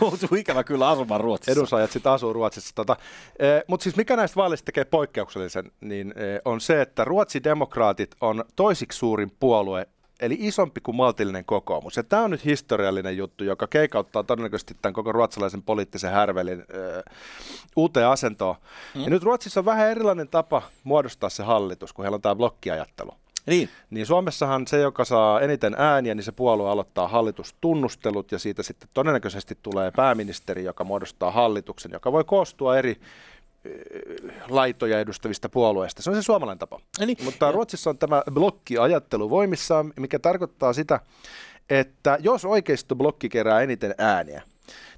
joutuu 0.00 0.36
ikävä 0.36 0.64
kyllä 0.64 0.88
asumaan 0.88 1.20
Ruotsissa. 1.20 1.52
Edusajat 1.52 1.90
sitten 1.90 2.12
asuu 2.12 2.32
Ruotsissa. 2.32 2.74
Tota, 2.74 2.96
eh, 3.38 3.62
Mutta 3.68 3.84
siis 3.84 3.96
mikä 3.96 4.16
näistä 4.16 4.36
vaaleista 4.36 4.64
tekee 4.64 4.84
poikkeuksellisen, 4.84 5.72
niin 5.80 6.14
eh, 6.16 6.40
on 6.44 6.60
se, 6.60 6.82
että 6.82 7.04
Ruotsin 7.04 7.44
demokraatit 7.44 8.14
on 8.20 8.44
toisiksi 8.56 8.98
suurin 8.98 9.32
puolue 9.40 9.86
eli 10.24 10.36
isompi 10.40 10.80
kuin 10.80 10.96
maltillinen 10.96 11.44
kokoomus. 11.44 11.96
Ja 11.96 12.02
tämä 12.02 12.22
on 12.22 12.30
nyt 12.30 12.44
historiallinen 12.44 13.16
juttu, 13.16 13.44
joka 13.44 13.66
keikauttaa 13.66 14.22
todennäköisesti 14.22 14.76
tämän 14.82 14.94
koko 14.94 15.12
ruotsalaisen 15.12 15.62
poliittisen 15.62 16.10
härvelin 16.10 16.64
ö, 16.74 17.02
uuteen 17.76 18.08
asentoon. 18.08 18.56
Mm. 18.94 19.00
Ja 19.00 19.10
nyt 19.10 19.22
Ruotsissa 19.22 19.60
on 19.60 19.64
vähän 19.64 19.90
erilainen 19.90 20.28
tapa 20.28 20.62
muodostaa 20.84 21.30
se 21.30 21.42
hallitus, 21.42 21.92
kun 21.92 22.04
heillä 22.04 22.14
on 22.14 22.22
tämä 22.22 22.34
blokkiajattelu. 22.34 23.14
Niin. 23.46 23.68
niin 23.90 24.06
Suomessahan 24.06 24.66
se, 24.66 24.80
joka 24.80 25.04
saa 25.04 25.40
eniten 25.40 25.74
ääniä, 25.78 26.14
niin 26.14 26.24
se 26.24 26.32
puolue 26.32 26.70
aloittaa 26.70 27.08
hallitustunnustelut 27.08 28.32
ja 28.32 28.38
siitä 28.38 28.62
sitten 28.62 28.88
todennäköisesti 28.94 29.58
tulee 29.62 29.90
pääministeri, 29.90 30.64
joka 30.64 30.84
muodostaa 30.84 31.30
hallituksen, 31.30 31.92
joka 31.92 32.12
voi 32.12 32.24
koostua 32.24 32.78
eri 32.78 32.96
laitoja 34.48 35.00
edustavista 35.00 35.48
puolueista. 35.48 36.02
Se 36.02 36.10
on 36.10 36.16
se 36.16 36.22
suomalainen 36.22 36.58
tapa. 36.58 36.80
Eli, 37.00 37.16
Mutta 37.24 37.46
ja. 37.46 37.52
Ruotsissa 37.52 37.90
on 37.90 37.98
tämä 37.98 38.22
blokkiajattelu 38.30 39.30
voimissaan, 39.30 39.92
mikä 40.00 40.18
tarkoittaa 40.18 40.72
sitä, 40.72 41.00
että 41.70 42.18
jos 42.20 42.44
oikeisto 42.44 42.96
blokki 42.96 43.28
kerää 43.28 43.60
eniten 43.60 43.94
ääniä, 43.98 44.42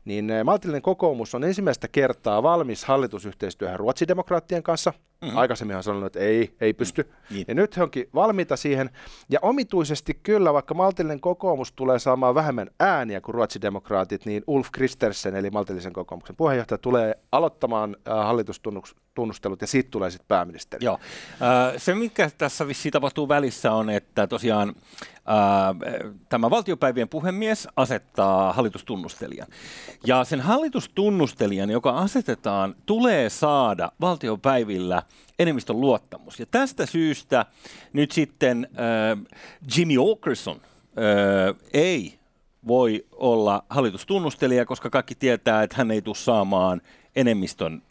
niin 0.07 0.31
eh, 0.31 0.45
maltillinen 0.45 0.83
kokoomus 0.83 1.35
on 1.35 1.45
ensimmäistä 1.45 1.89
kertaa 1.89 2.43
valmis 2.43 2.85
hallitusyhteistyöhön 2.85 3.79
ruotsidemokraattien 3.79 4.63
kanssa. 4.63 4.93
Mm-hmm. 5.23 5.37
Aikaisemmin 5.39 5.77
on 5.77 5.83
sanonut, 5.83 6.07
että 6.07 6.19
ei, 6.19 6.57
ei 6.61 6.75
pysty. 6.75 7.03
Mm-hmm. 7.03 7.45
Ja 7.49 7.55
nyt 7.55 7.77
he 7.77 7.83
onkin 7.83 8.09
valmiita 8.15 8.57
siihen. 8.57 8.91
Ja 9.29 9.39
omituisesti 9.43 10.21
kyllä, 10.23 10.53
vaikka 10.53 10.75
maltillinen 10.75 11.21
kokoomus 11.21 11.73
tulee 11.73 11.99
saamaan 11.99 12.35
vähemmän 12.35 12.71
ääniä 12.81 13.21
kuin 13.21 13.35
ruotsidemokraatit, 13.35 14.27
niin 14.27 14.45
Ulf 14.47 14.69
Kristersen, 14.73 15.37
eli 15.37 15.51
maltillisen 15.51 15.93
kokoomuksen 15.93 16.37
puheenjohtaja, 16.37 16.79
tulee 16.79 17.15
aloittamaan 17.33 17.97
äh, 18.09 18.15
hallitustunnustelut 18.15 19.61
ja 19.61 19.67
siitä 19.67 19.91
tulee 19.91 20.11
sitten 20.11 20.29
pääministeri. 20.29 20.85
Joo. 20.85 20.99
Äh, 21.33 21.75
se, 21.77 21.95
mikä 21.95 22.31
tässä 22.39 22.69
vissiin 22.69 22.93
tapahtuu 22.93 23.29
välissä 23.29 23.73
on, 23.73 23.91
että 23.91 24.27
tosiaan 24.27 24.75
tämä 26.29 26.51
valtiopäivien 26.51 27.09
puhemies 27.09 27.69
asettaa 27.77 28.53
hallitustunnustelijan. 28.53 29.49
Ja 30.05 30.25
sen 30.25 30.41
hallitustunnustelijan, 30.41 31.71
joka 31.71 31.91
asetetaan, 31.91 32.75
tulee 32.87 33.31
saada 33.31 33.93
valtiopäivillä 34.00 35.03
enemmistön 35.38 35.81
luottamus. 35.81 36.41
Ja 36.41 36.47
tästä 36.50 36.87
syystä 36.87 37.47
nyt 37.93 38.12
sitten 38.12 38.69
äh, 38.71 39.37
Jimmy 39.76 40.12
Åkesson 40.12 40.57
äh, 40.57 41.57
ei 41.73 42.19
voi 42.67 43.07
olla 43.12 43.65
hallitustunnustelija, 43.71 44.67
koska 44.67 44.91
kaikki 44.91 45.15
tietää, 45.15 45.62
että 45.62 45.76
hän 45.76 45.91
ei 45.91 46.03
tule 46.03 46.15
saamaan 46.17 46.81
enemmistön 47.17 47.83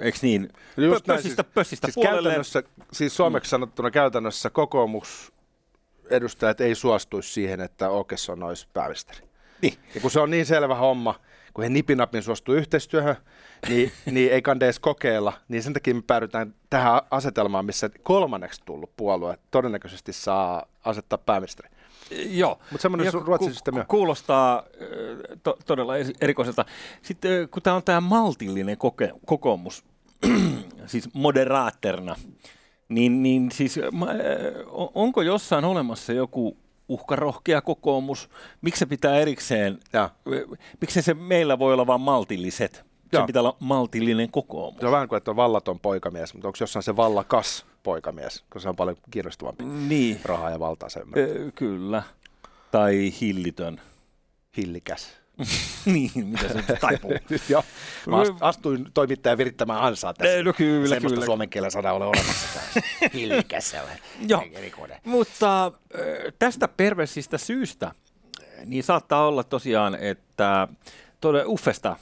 eikö 0.00 0.18
niin, 0.22 0.48
Just 0.76 1.06
pössistä, 1.06 1.12
näin, 1.12 1.22
siis, 1.22 1.36
pössistä 1.54 1.86
siis 1.86 2.06
Käytännössä, 2.06 2.62
siis 2.92 3.16
suomeksi 3.16 3.50
sanottuna 3.50 3.90
käytännössä 3.90 4.50
kokoomus 4.50 5.32
edustajat 6.10 6.60
ei 6.60 6.74
suostuisi 6.74 7.32
siihen, 7.32 7.60
että 7.60 7.88
Åkesson 7.88 8.42
olisi 8.42 8.68
pääministeri. 8.72 9.25
Niin. 9.62 9.74
Ja 9.94 10.00
kun 10.00 10.10
se 10.10 10.20
on 10.20 10.30
niin 10.30 10.46
selvä 10.46 10.74
homma, 10.74 11.14
kun 11.54 11.64
he 11.64 11.70
nipinapin 11.70 12.22
suostuu 12.22 12.54
yhteistyöhön, 12.54 13.16
niin, 13.68 13.92
niin 14.10 14.32
ei 14.32 14.42
kande 14.42 14.64
edes 14.66 14.78
kokeilla, 14.78 15.32
niin 15.48 15.62
sen 15.62 15.72
takia 15.72 15.94
me 15.94 16.02
päädytään 16.06 16.54
tähän 16.70 17.00
asetelmaan, 17.10 17.66
missä 17.66 17.90
kolmanneksi 18.02 18.62
tullut 18.64 18.96
puolue 18.96 19.38
todennäköisesti 19.50 20.12
saa 20.12 20.66
asettaa 20.84 21.18
pääministeri. 21.18 21.68
Joo. 22.10 22.58
Mutta 22.70 22.82
semmoinen 22.82 23.14
su- 23.14 23.26
Ruotsin 23.26 23.52
systeemi 23.52 23.84
Kuulostaa 23.88 24.62
to- 25.42 25.58
todella 25.66 25.92
erikoiselta. 26.20 26.64
Sitten 27.02 27.48
kun 27.48 27.62
tämä 27.62 27.76
on 27.76 27.82
tämä 27.82 28.00
maltillinen 28.00 28.76
koke- 28.76 29.18
kokoomus, 29.26 29.84
siis 30.86 31.08
moderaaterna, 31.14 32.16
niin, 32.88 33.22
niin 33.22 33.50
siis 33.52 33.80
onko 34.94 35.22
jossain 35.22 35.64
olemassa 35.64 36.12
joku 36.12 36.56
uhkarohkea 36.88 37.60
kokoomus. 37.60 38.30
Miksi 38.60 38.78
se 38.78 38.86
pitää 38.86 39.18
erikseen, 39.18 39.78
ja. 39.92 40.10
miksi 40.80 41.02
se 41.02 41.14
meillä 41.14 41.58
voi 41.58 41.72
olla 41.72 41.86
vain 41.86 42.00
maltilliset? 42.00 42.84
Se 43.12 43.22
pitää 43.26 43.42
olla 43.42 43.56
maltillinen 43.60 44.30
kokoomus. 44.30 44.80
Se 44.80 44.86
on 44.86 44.92
vähän 44.92 45.08
kuin, 45.08 45.16
että 45.16 45.30
on 45.30 45.36
vallaton 45.36 45.80
poikamies, 45.80 46.34
mutta 46.34 46.48
onko 46.48 46.56
jossain 46.60 46.82
se 46.82 46.96
vallakas 46.96 47.66
poikamies, 47.82 48.40
koska 48.40 48.60
se 48.60 48.68
on 48.68 48.76
paljon 48.76 48.96
kiinnostavampi 49.10 49.64
niin. 49.64 50.20
rahaa 50.24 50.50
ja 50.50 50.60
valtaa 50.60 50.88
sen. 50.88 51.02
kyllä. 51.54 52.02
Tai 52.70 53.12
hillitön. 53.20 53.80
Hillikäs. 54.56 55.25
niin, 55.84 56.26
mitä 56.26 56.48
se 56.48 56.76
taipuu. 56.80 57.12
Joo, 57.48 57.64
mä 58.06 58.16
astuin 58.40 58.88
toimittajan 58.94 59.38
virittämään 59.38 59.82
ansaa 59.82 60.14
tässä. 60.14 60.42
No 60.42 60.52
kyllä, 60.52 60.88
Semmoista 60.88 61.14
kyllä. 61.14 61.26
suomen 61.26 61.48
kielen 61.48 61.70
sana 61.70 61.92
ole 61.92 62.04
olemassa. 62.06 62.60
Hillikäs 63.14 63.76
Joo, 64.28 64.44
mutta 65.04 65.72
tästä 66.38 66.68
perversistä 66.68 67.38
syystä, 67.38 67.92
niin 68.64 68.84
saattaa 68.84 69.26
olla 69.26 69.44
tosiaan, 69.44 69.94
että 69.94 70.68
todella 71.20 71.50
Uffesta, 71.50 71.96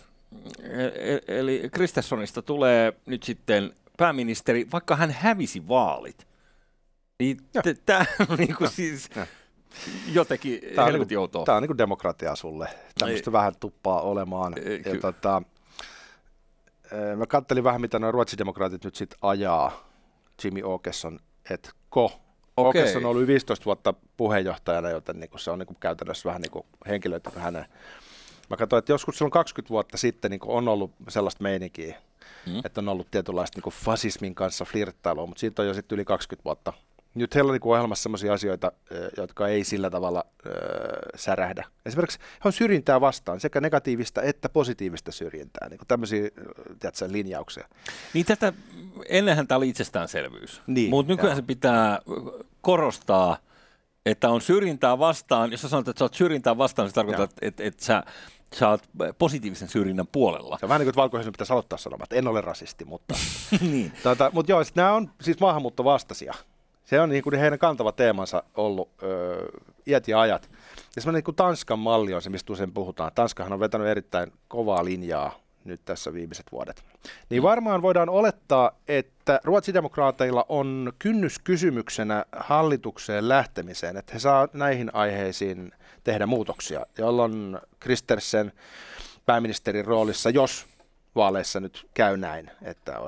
e, 0.62 0.84
e, 0.84 1.40
eli 1.40 1.68
Kristessonista 1.72 2.42
tulee 2.42 2.92
nyt 3.06 3.22
sitten 3.22 3.72
pääministeri, 3.96 4.66
vaikka 4.72 4.96
hän 4.96 5.10
hävisi 5.10 5.68
vaalit. 5.68 6.26
Niin 7.18 7.40
tämä 7.86 8.04
on 8.28 8.38
niin 8.38 8.56
kuin 8.56 8.70
siis... 8.70 9.10
Ja 9.16 9.26
jotenkin 10.12 10.60
tämä 10.74 10.86
helvetin 10.86 11.08
niinku, 11.08 11.20
outoa. 11.20 11.44
Tämä 11.44 11.56
on 11.56 11.62
niin 11.62 11.78
demokratia 11.78 12.36
sulle. 12.36 12.68
Tämmöistä 12.98 13.32
vähän 13.32 13.52
tuppaa 13.60 14.00
olemaan. 14.00 14.54
Ei, 14.64 14.82
ja 14.84 15.00
tota, 15.00 15.42
mä 17.16 17.26
kattelin 17.26 17.64
vähän, 17.64 17.80
mitä 17.80 17.98
nuo 17.98 18.12
ruotsidemokraatit 18.12 18.84
nyt 18.84 18.94
sitten 18.94 19.18
ajaa 19.22 19.88
Jimmy 20.44 20.74
Åkesson, 20.74 21.20
että 21.50 21.70
ko. 21.90 22.12
Okay. 22.56 22.82
Åkesson 22.82 23.04
on 23.04 23.10
ollut 23.10 23.26
15 23.26 23.64
vuotta 23.64 23.94
puheenjohtajana, 24.16 24.90
joten 24.90 25.20
niin 25.20 25.30
se 25.36 25.50
on 25.50 25.58
niin 25.58 25.76
käytännössä 25.80 26.28
vähän 26.28 26.42
niin 26.42 26.64
henkilöitä 26.88 27.30
hänen. 27.36 27.64
Mä 28.50 28.56
katsoin, 28.56 28.78
että 28.78 28.92
joskus 28.92 29.18
silloin 29.18 29.30
20 29.30 29.70
vuotta 29.70 29.96
sitten 29.96 30.30
niin 30.30 30.40
on 30.44 30.68
ollut 30.68 30.90
sellaista 31.08 31.42
meininkiä, 31.42 31.96
mm. 32.46 32.60
että 32.64 32.80
on 32.80 32.88
ollut 32.88 33.10
tietynlaista 33.10 33.60
niin 33.60 33.74
fasismin 33.74 34.34
kanssa 34.34 34.64
flirttailua, 34.64 35.26
mutta 35.26 35.40
siitä 35.40 35.62
on 35.62 35.68
jo 35.68 35.74
sitten 35.74 35.96
yli 35.96 36.04
20 36.04 36.44
vuotta 36.44 36.72
nyt 37.14 37.34
heillä 37.34 37.50
on 37.50 37.58
niin 37.62 37.72
ohjelmassa 37.72 38.02
sellaisia 38.02 38.32
asioita, 38.32 38.72
jotka 39.16 39.48
ei 39.48 39.64
sillä 39.64 39.90
tavalla 39.90 40.24
äh, 40.46 40.52
särähdä. 41.16 41.64
Esimerkiksi 41.86 42.18
he 42.18 42.48
on 42.48 42.52
syrjintää 42.52 43.00
vastaan, 43.00 43.40
sekä 43.40 43.60
negatiivista 43.60 44.22
että 44.22 44.48
positiivista 44.48 45.12
syrjintää, 45.12 45.68
niin 45.68 45.80
tämmöisiä 45.88 46.30
tiedätkö, 46.80 47.06
linjauksia. 47.08 47.68
Niin 48.14 48.26
tätä, 48.26 48.52
ennenhän 49.08 49.46
tämä 49.46 49.56
oli 49.56 49.68
itsestäänselvyys, 49.68 50.62
niin, 50.66 50.90
mutta 50.90 51.12
nykyään 51.12 51.36
se 51.36 51.42
pitää 51.42 52.00
korostaa, 52.60 53.36
että 54.06 54.28
on 54.28 54.40
syrjintää 54.40 54.98
vastaan. 54.98 55.50
Jos 55.50 55.62
sä 55.62 55.68
sanot, 55.68 55.88
että 55.88 55.98
sä 55.98 56.04
oot 56.04 56.14
syrjintää 56.14 56.58
vastaan, 56.58 56.88
se 56.88 56.94
tarkoittaa, 56.94 57.24
että, 57.24 57.46
että, 57.46 57.64
että 57.64 57.84
sä 57.84 58.02
sä 58.54 58.68
oot 58.68 58.82
positiivisen 59.18 59.68
syrjinnän 59.68 60.06
puolella. 60.06 60.58
Se 60.58 60.66
on 60.66 60.68
vähän 60.68 60.80
niin 60.80 60.86
kuin, 60.86 60.90
että 60.90 61.00
valkoisen 61.00 61.32
pitäisi 61.32 61.52
aloittaa 61.52 61.78
sanomaan, 61.78 62.04
että 62.04 62.16
en 62.16 62.28
ole 62.28 62.40
rasisti, 62.40 62.84
mutta... 62.84 63.14
niin. 63.60 63.92
Tota, 64.02 64.30
mutta 64.34 64.52
joo, 64.52 64.62
nämä 64.74 64.92
on 64.92 65.10
siis 65.20 65.40
maahanmuuttovastaisia. 65.40 66.34
Se 66.94 67.00
on 67.00 67.08
niin 67.08 67.22
kuin 67.22 67.38
heidän 67.38 67.58
kantava 67.58 67.92
teemansa 67.92 68.42
ollut 68.56 68.88
öö, 69.02 69.48
iät 69.86 70.08
ja 70.08 70.20
ajat. 70.20 70.50
Ja 70.96 71.02
semmoinen 71.02 71.18
niin 71.18 71.24
kuin 71.24 71.34
Tanskan 71.34 71.78
malli 71.78 72.14
on 72.14 72.22
se, 72.22 72.30
mistä 72.30 72.52
usein 72.52 72.72
puhutaan. 72.72 73.12
Tanskahan 73.14 73.52
on 73.52 73.60
vetänyt 73.60 73.86
erittäin 73.86 74.32
kovaa 74.48 74.84
linjaa 74.84 75.38
nyt 75.64 75.80
tässä 75.84 76.12
viimeiset 76.12 76.46
vuodet. 76.52 76.84
Niin 77.30 77.42
varmaan 77.42 77.82
voidaan 77.82 78.08
olettaa, 78.08 78.70
että 78.88 79.40
ruotsidemokraateilla 79.44 80.46
on 80.48 80.92
kynnyskysymyksenä 80.98 82.24
hallitukseen 82.36 83.28
lähtemiseen, 83.28 83.96
että 83.96 84.12
he 84.12 84.18
saa 84.18 84.48
näihin 84.52 84.90
aiheisiin 84.94 85.72
tehdä 86.04 86.26
muutoksia, 86.26 86.86
jolloin 86.98 87.58
Kristersen 87.80 88.52
pääministerin 89.26 89.84
roolissa, 89.84 90.30
jos 90.30 90.66
vaaleissa 91.16 91.60
nyt 91.60 91.86
käy 91.94 92.16
näin, 92.16 92.50
että 92.62 92.98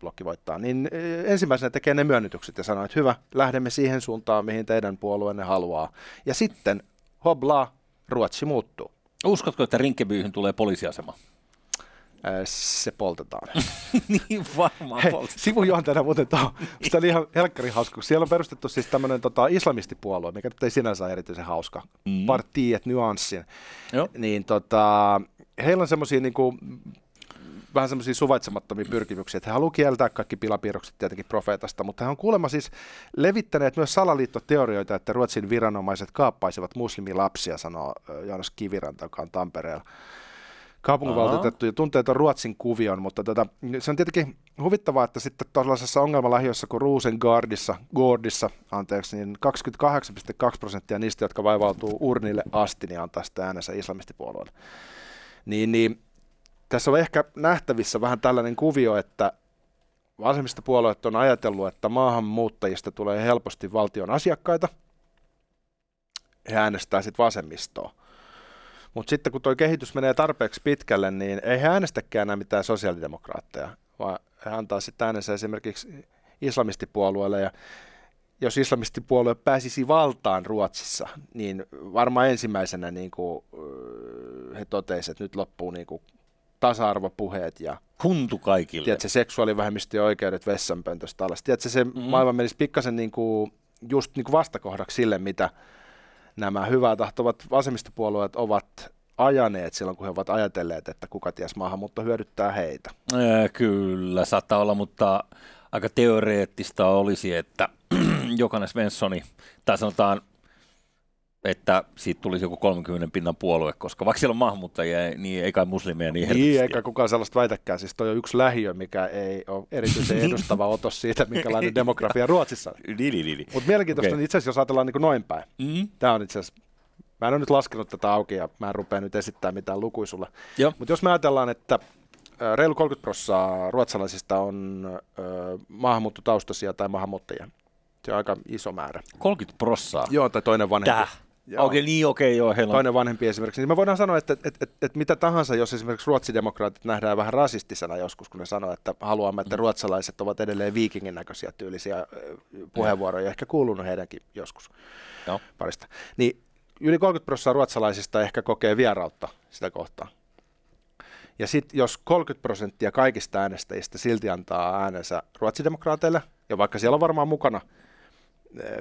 blokki 0.00 0.24
voittaa, 0.24 0.58
niin 0.58 0.88
e, 0.92 1.32
ensimmäisenä 1.32 1.70
tekee 1.70 1.94
ne 1.94 2.04
myönnytykset 2.04 2.58
ja 2.58 2.64
sanoo, 2.64 2.84
että 2.84 3.00
hyvä, 3.00 3.14
lähdemme 3.34 3.70
siihen 3.70 4.00
suuntaan, 4.00 4.44
mihin 4.44 4.66
teidän 4.66 4.96
puolueenne 4.96 5.42
haluaa. 5.42 5.92
Ja 6.26 6.34
sitten, 6.34 6.82
hobla, 7.24 7.72
Ruotsi 8.08 8.44
muuttuu. 8.44 8.90
Uskotko, 9.24 9.62
että 9.62 9.78
Rinkebyyhyn 9.78 10.32
tulee 10.32 10.52
poliisiasema? 10.52 11.14
se 12.44 12.90
poltetaan. 12.90 13.48
niin 14.08 14.46
varmaan 14.56 15.02
Hei, 15.02 15.12
sivujuontajana 15.28 16.02
muuten 16.02 16.26
tämä 16.26 16.50
oli 16.94 17.08
ihan 17.08 17.26
helkkari 17.34 17.68
hauska, 17.68 17.94
kun 17.94 18.02
siellä 18.02 18.22
on 18.22 18.28
perustettu 18.28 18.68
siis 18.68 18.86
tämmöinen 18.86 19.20
tota, 19.20 19.46
islamistipuolue, 19.46 20.32
mikä 20.32 20.48
nyt 20.48 20.62
ei 20.62 20.70
sinänsä 20.70 21.04
ole 21.04 21.12
erityisen 21.12 21.44
hauska, 21.44 21.82
mm. 22.04 22.26
Partiet 22.26 22.86
Nuanssin, 22.86 23.44
niin 24.18 24.44
tota, 24.44 25.20
heillä 25.64 25.82
on 25.82 25.88
semmoisia 25.88 26.20
niinku, 26.20 26.54
vähän 27.74 27.88
semmoisia 27.88 28.14
suvaitsemattomia 28.14 28.84
pyrkimyksiä, 28.90 29.38
että 29.38 29.50
he 29.50 29.52
haluavat 29.52 29.74
kieltää 29.74 30.08
kaikki 30.08 30.36
pilapiirrokset 30.36 30.94
tietenkin 30.98 31.26
profeetasta, 31.28 31.84
mutta 31.84 32.04
he 32.04 32.10
on 32.10 32.16
kuulemma 32.16 32.48
siis 32.48 32.70
levittäneet 33.16 33.76
myös 33.76 33.94
salaliittoteorioita, 33.94 34.94
että 34.94 35.12
Ruotsin 35.12 35.48
viranomaiset 35.48 36.08
kaappaisivat 36.12 36.76
muslimilapsia, 36.76 37.58
sanoo 37.58 37.94
Joonas 38.26 38.50
Kiviranta, 38.50 39.04
joka 39.04 39.22
on 39.22 39.30
Tampereella 39.30 39.84
kaupunginvaltuutettu 40.84 41.66
ja 41.66 41.72
tuntee 41.72 42.02
tuon 42.02 42.16
Ruotsin 42.16 42.56
kuvion, 42.56 43.02
mutta 43.02 43.24
tota, 43.24 43.46
se 43.78 43.90
on 43.90 43.96
tietenkin 43.96 44.36
huvittavaa, 44.60 45.04
että 45.04 45.20
sitten 45.20 45.48
tuollaisessa 45.52 46.00
ongelmalähiössä 46.00 46.66
kuin 46.66 46.80
Rosengardissa, 46.80 47.76
Gordissa, 47.94 48.50
anteeksi, 48.70 49.16
niin 49.16 49.36
28,2 49.46 50.58
prosenttia 50.60 50.98
niistä, 50.98 51.24
jotka 51.24 51.44
vaivautuu 51.44 51.96
urnille 52.00 52.42
asti, 52.52 52.86
niin 52.86 53.00
antaa 53.00 53.22
sitä 53.22 53.46
äänensä 53.46 53.72
islamistipuolueelle. 53.72 54.52
Niin, 55.46 55.72
niin 55.72 56.03
tässä 56.68 56.90
on 56.90 56.98
ehkä 56.98 57.24
nähtävissä 57.36 58.00
vähän 58.00 58.20
tällainen 58.20 58.56
kuvio, 58.56 58.96
että 58.96 59.32
vasemmistopuolueet 60.20 61.06
on 61.06 61.16
ajatellut, 61.16 61.68
että 61.68 61.88
maahanmuuttajista 61.88 62.92
tulee 62.92 63.24
helposti 63.24 63.72
valtion 63.72 64.10
asiakkaita, 64.10 64.68
he 66.50 66.56
äänestää 66.56 67.02
sitten 67.02 67.24
vasemmistoa. 67.24 67.94
Mutta 68.94 69.10
sitten 69.10 69.32
kun 69.32 69.42
tuo 69.42 69.56
kehitys 69.56 69.94
menee 69.94 70.14
tarpeeksi 70.14 70.60
pitkälle, 70.64 71.10
niin 71.10 71.40
ei 71.44 71.60
he 71.60 71.68
äänestäkään 71.68 72.22
enää 72.22 72.36
mitään 72.36 72.64
sosiaalidemokraatteja, 72.64 73.76
vaan 73.98 74.18
he 74.44 74.50
antaa 74.50 74.80
sitten 74.80 75.06
äänensä 75.06 75.34
esimerkiksi 75.34 76.06
islamistipuolueelle. 76.40 77.40
Ja 77.40 77.50
jos 78.40 78.58
islamistipuolue 78.58 79.34
pääsisi 79.34 79.88
valtaan 79.88 80.46
Ruotsissa, 80.46 81.08
niin 81.34 81.66
varmaan 81.72 82.28
ensimmäisenä 82.28 82.90
niin 82.90 83.10
kuin, 83.10 83.44
he 84.58 84.64
totesivat, 84.64 85.14
että 85.14 85.24
nyt 85.24 85.36
loppuu 85.36 85.70
niin 85.70 85.86
kuin 85.86 86.02
tasa-arvopuheet 86.68 87.60
ja 87.60 87.76
Huntu 88.04 88.38
kaikille. 88.38 88.84
Tiedätkö, 88.84 89.08
seksuaalivähemmistöjen 89.08 90.04
oikeudet 90.04 90.46
vessanpöntöstä 90.46 91.24
alas. 91.24 91.42
Tiedätkö, 91.42 91.68
se 91.68 91.84
mm-hmm. 91.84 92.02
maailma 92.02 92.32
menisi 92.32 92.56
pikkasen 92.56 92.96
niin 92.96 93.10
kuin, 93.10 93.52
just 93.88 94.16
niin 94.16 94.24
kuin 94.24 94.32
vastakohdaksi 94.32 94.94
sille, 94.94 95.18
mitä 95.18 95.50
nämä 96.36 96.66
hyvää 96.66 96.96
tahtovat 96.96 97.44
vasemmistopuolueet 97.50 98.36
ovat 98.36 98.66
ajaneet 99.18 99.74
silloin, 99.74 99.96
kun 99.96 100.06
he 100.06 100.10
ovat 100.10 100.30
ajatelleet, 100.30 100.88
että 100.88 101.06
kuka 101.06 101.32
ties 101.32 101.56
maahanmuutto 101.56 102.02
hyödyttää 102.02 102.52
heitä. 102.52 102.90
Ää, 103.14 103.48
kyllä, 103.48 104.24
saattaa 104.24 104.58
olla, 104.58 104.74
mutta 104.74 105.24
aika 105.72 105.88
teoreettista 105.94 106.86
olisi, 106.86 107.34
että 107.34 107.68
jokainen 108.36 108.68
Svenssoni, 108.68 109.22
tai 109.64 109.78
sanotaan 109.78 110.20
että 111.44 111.84
siitä 111.96 112.20
tulisi 112.20 112.44
joku 112.44 112.56
30 112.56 113.12
pinnan 113.12 113.36
puolue, 113.36 113.72
koska 113.78 114.04
vaikka 114.04 114.18
siellä 114.18 114.32
on 114.32 114.36
maahanmuuttajia, 114.36 114.98
niin 115.16 115.44
ei 115.44 115.52
kai 115.52 115.64
muslimeja 115.64 116.12
niin 116.12 116.28
helposti. 116.28 116.48
Niin, 116.48 116.62
eikä 116.62 116.82
kukaan 116.82 117.08
sellaista 117.08 117.40
väitäkään. 117.40 117.78
Siis 117.78 117.94
toi 117.94 118.10
on 118.10 118.16
yksi 118.16 118.38
lähiö, 118.38 118.74
mikä 118.74 119.06
ei 119.06 119.44
ole 119.46 119.66
erityisen 119.72 120.18
edustava 120.30 120.66
otos 120.66 121.00
siitä, 121.00 121.26
minkälainen 121.28 121.74
demografia 121.74 122.26
Ruotsissa 122.26 122.70
on. 122.70 122.96
Niin, 122.96 123.12
niin, 123.12 123.24
niin. 123.26 123.46
Mutta 123.54 123.68
mielenkiintoista 123.68 124.14
okay. 124.14 124.24
itse 124.24 124.38
asiassa, 124.38 124.48
jos 124.48 124.58
ajatellaan 124.58 124.86
niin 124.86 125.02
noin 125.02 125.24
päin. 125.24 125.44
Mm-hmm. 125.58 125.88
Tämä 125.98 126.12
on 126.12 126.22
itse 126.22 126.38
asiassa, 126.38 126.62
mä 127.20 127.28
en 127.28 127.34
ole 127.34 127.38
nyt 127.38 127.50
laskenut 127.50 127.88
tätä 127.88 128.12
auki 128.12 128.34
ja 128.34 128.48
mä 128.58 128.68
en 128.68 128.74
rupea 128.74 129.00
nyt 129.00 129.14
esittämään 129.14 129.54
mitään 129.54 129.80
lukuja 129.80 130.06
sulle. 130.06 130.26
Mutta 130.78 130.92
jos 130.92 131.02
me 131.02 131.10
ajatellaan, 131.10 131.48
että 131.48 131.78
reilu 132.54 132.74
30 132.74 133.02
prosenttia 133.02 133.70
ruotsalaisista 133.70 134.38
on 134.38 134.88
maahanmuuttotaustaisia 135.68 136.72
tai 136.72 136.88
maahanmuuttajia. 136.88 137.48
Se 138.04 138.12
on 138.12 138.16
aika 138.16 138.36
iso 138.48 138.72
määrä. 138.72 139.02
30 139.18 139.58
prossaa? 139.58 140.06
Joo, 140.10 140.28
tai 140.28 140.42
toinen 140.42 140.70
vanhempi. 140.70 141.00
Täh? 141.00 141.23
Okei, 141.46 141.58
okay, 141.58 141.82
niin 141.82 142.06
okei, 142.06 142.26
okay, 142.26 142.36
joo. 142.36 142.54
Heillä 142.56 142.70
on... 142.70 142.74
Toinen 142.74 142.94
vanhempi 142.94 143.28
esimerkiksi. 143.28 143.60
Niin 143.60 143.68
me 143.68 143.76
voidaan 143.76 143.96
sanoa, 143.96 144.18
että, 144.18 144.32
että, 144.32 144.48
että, 144.48 144.66
että 144.82 144.98
mitä 144.98 145.16
tahansa, 145.16 145.54
jos 145.54 145.74
esimerkiksi 145.74 146.06
ruotsidemokraatit 146.06 146.84
nähdään 146.84 147.16
vähän 147.16 147.32
rasistisena 147.32 147.96
joskus, 147.96 148.28
kun 148.28 148.40
ne 148.40 148.46
sanoo, 148.46 148.72
että 148.72 148.94
haluamme, 149.00 149.42
että 149.42 149.56
mm. 149.56 149.58
ruotsalaiset 149.58 150.20
ovat 150.20 150.40
edelleen 150.40 150.74
viikingin 150.74 151.14
näköisiä 151.14 151.52
tyylisiä 151.58 152.06
puheenvuoroja, 152.74 153.28
ehkä 153.28 153.46
kuulunut 153.46 153.86
heidänkin 153.86 154.22
joskus 154.34 154.70
joo. 155.26 155.40
parista. 155.58 155.86
Niin 156.16 156.42
yli 156.80 156.98
30 156.98 157.26
prosenttia 157.26 157.52
ruotsalaisista 157.52 158.22
ehkä 158.22 158.42
kokee 158.42 158.76
vierautta 158.76 159.28
sitä 159.50 159.70
kohtaa. 159.70 160.08
Ja 161.38 161.46
sitten 161.46 161.78
jos 161.78 161.98
30 162.04 162.42
prosenttia 162.42 162.92
kaikista 162.92 163.38
äänestäjistä 163.38 163.98
silti 163.98 164.30
antaa 164.30 164.82
äänensä 164.82 165.22
ruotsidemokraateille, 165.38 166.22
ja 166.48 166.58
vaikka 166.58 166.78
siellä 166.78 166.94
on 166.94 167.00
varmaan 167.00 167.28
mukana– 167.28 167.60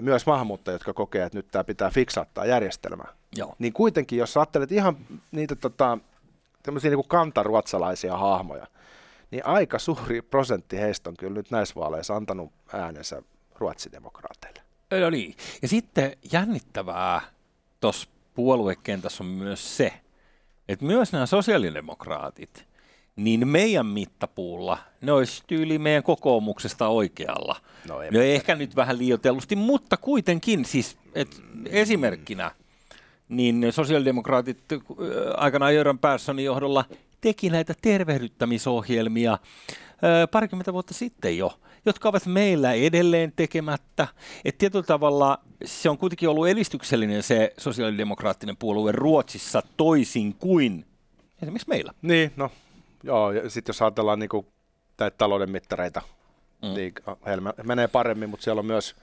myös 0.01 0.25
maahanmuuttajia, 0.25 0.75
jotka 0.75 0.93
kokee, 0.93 1.25
että 1.25 1.37
nyt 1.37 1.47
tämä 1.51 1.63
pitää 1.63 1.89
fiksaattaa 1.89 2.45
järjestelmää. 2.45 3.07
Joo. 3.35 3.55
Niin 3.59 3.73
kuitenkin, 3.73 4.19
jos 4.19 4.37
ajattelet 4.37 4.71
ihan 4.71 4.97
niitä 5.31 5.55
tota, 5.55 5.97
tämmöisiä 6.63 6.91
niin 6.91 7.07
kantaruotsalaisia 7.07 8.17
hahmoja, 8.17 8.67
niin 9.31 9.45
aika 9.45 9.79
suuri 9.79 10.21
prosentti 10.21 10.77
heistä 10.77 11.09
on 11.09 11.17
kyllä 11.17 11.33
nyt 11.33 11.51
näissä 11.51 11.75
vaaleissa 11.75 12.15
antanut 12.15 12.51
äänensä 12.73 13.21
ruotsidemokraateille. 13.55 14.61
No 15.01 15.09
niin. 15.09 15.35
Ja 15.61 15.67
sitten 15.67 16.17
jännittävää 16.31 17.21
tuossa 17.79 18.09
puoluekentässä 18.33 19.23
on 19.23 19.29
myös 19.29 19.77
se, 19.77 19.93
että 20.67 20.85
myös 20.85 21.11
nämä 21.11 21.25
sosiaalidemokraatit– 21.25 22.65
niin 23.15 23.47
meidän 23.47 23.85
mittapuulla 23.85 24.77
ne 25.01 25.11
olisi 25.11 25.43
tyyli 25.47 25.79
meidän 25.79 26.03
kokoomuksesta 26.03 26.87
oikealla. 26.87 27.55
No, 27.87 28.01
ei, 28.01 28.11
no 28.11 28.21
ehkä 28.21 28.55
nyt 28.55 28.75
vähän 28.75 28.97
liioitellusti, 28.97 29.55
mutta 29.55 29.97
kuitenkin 29.97 30.65
siis 30.65 30.97
et 31.15 31.41
esimerkkinä, 31.69 32.51
niin 33.29 33.67
sosiaalidemokraatit 33.71 34.71
äh, 34.71 34.79
aikanaan 35.37 35.75
Jöran 35.75 35.99
Perssonin 35.99 36.45
johdolla 36.45 36.85
teki 37.21 37.49
näitä 37.49 37.73
tervehdyttämisohjelmia 37.81 39.33
äh, 39.33 39.39
parikymmentä 40.31 40.73
vuotta 40.73 40.93
sitten 40.93 41.37
jo, 41.37 41.59
jotka 41.85 42.09
ovat 42.09 42.25
meillä 42.25 42.73
edelleen 42.73 43.33
tekemättä. 43.35 44.07
Et 44.45 44.57
tietyllä 44.57 44.85
tavalla 44.85 45.39
se 45.65 45.89
on 45.89 45.97
kuitenkin 45.97 46.29
ollut 46.29 46.47
edistyksellinen 46.47 47.23
se 47.23 47.53
sosiaalidemokraattinen 47.57 48.57
puolue 48.57 48.91
Ruotsissa 48.91 49.63
toisin 49.77 50.33
kuin 50.33 50.85
esimerkiksi 51.41 51.69
meillä. 51.69 51.93
Niin, 52.01 52.31
no 52.35 52.51
Joo, 53.03 53.31
ja 53.31 53.49
sitten 53.49 53.73
jos 53.73 53.81
ajatellaan 53.81 54.19
niin 54.19 54.29
kuin, 54.29 54.47
näitä 54.99 55.17
talouden 55.17 55.51
mittareita, 55.51 56.01
mm. 56.61 56.73
niin 56.73 56.93
heillä 57.25 57.53
menee 57.63 57.87
paremmin, 57.87 58.29
mutta 58.29 58.43
siellä 58.43 58.59
on 58.59 58.65
myös 58.65 58.95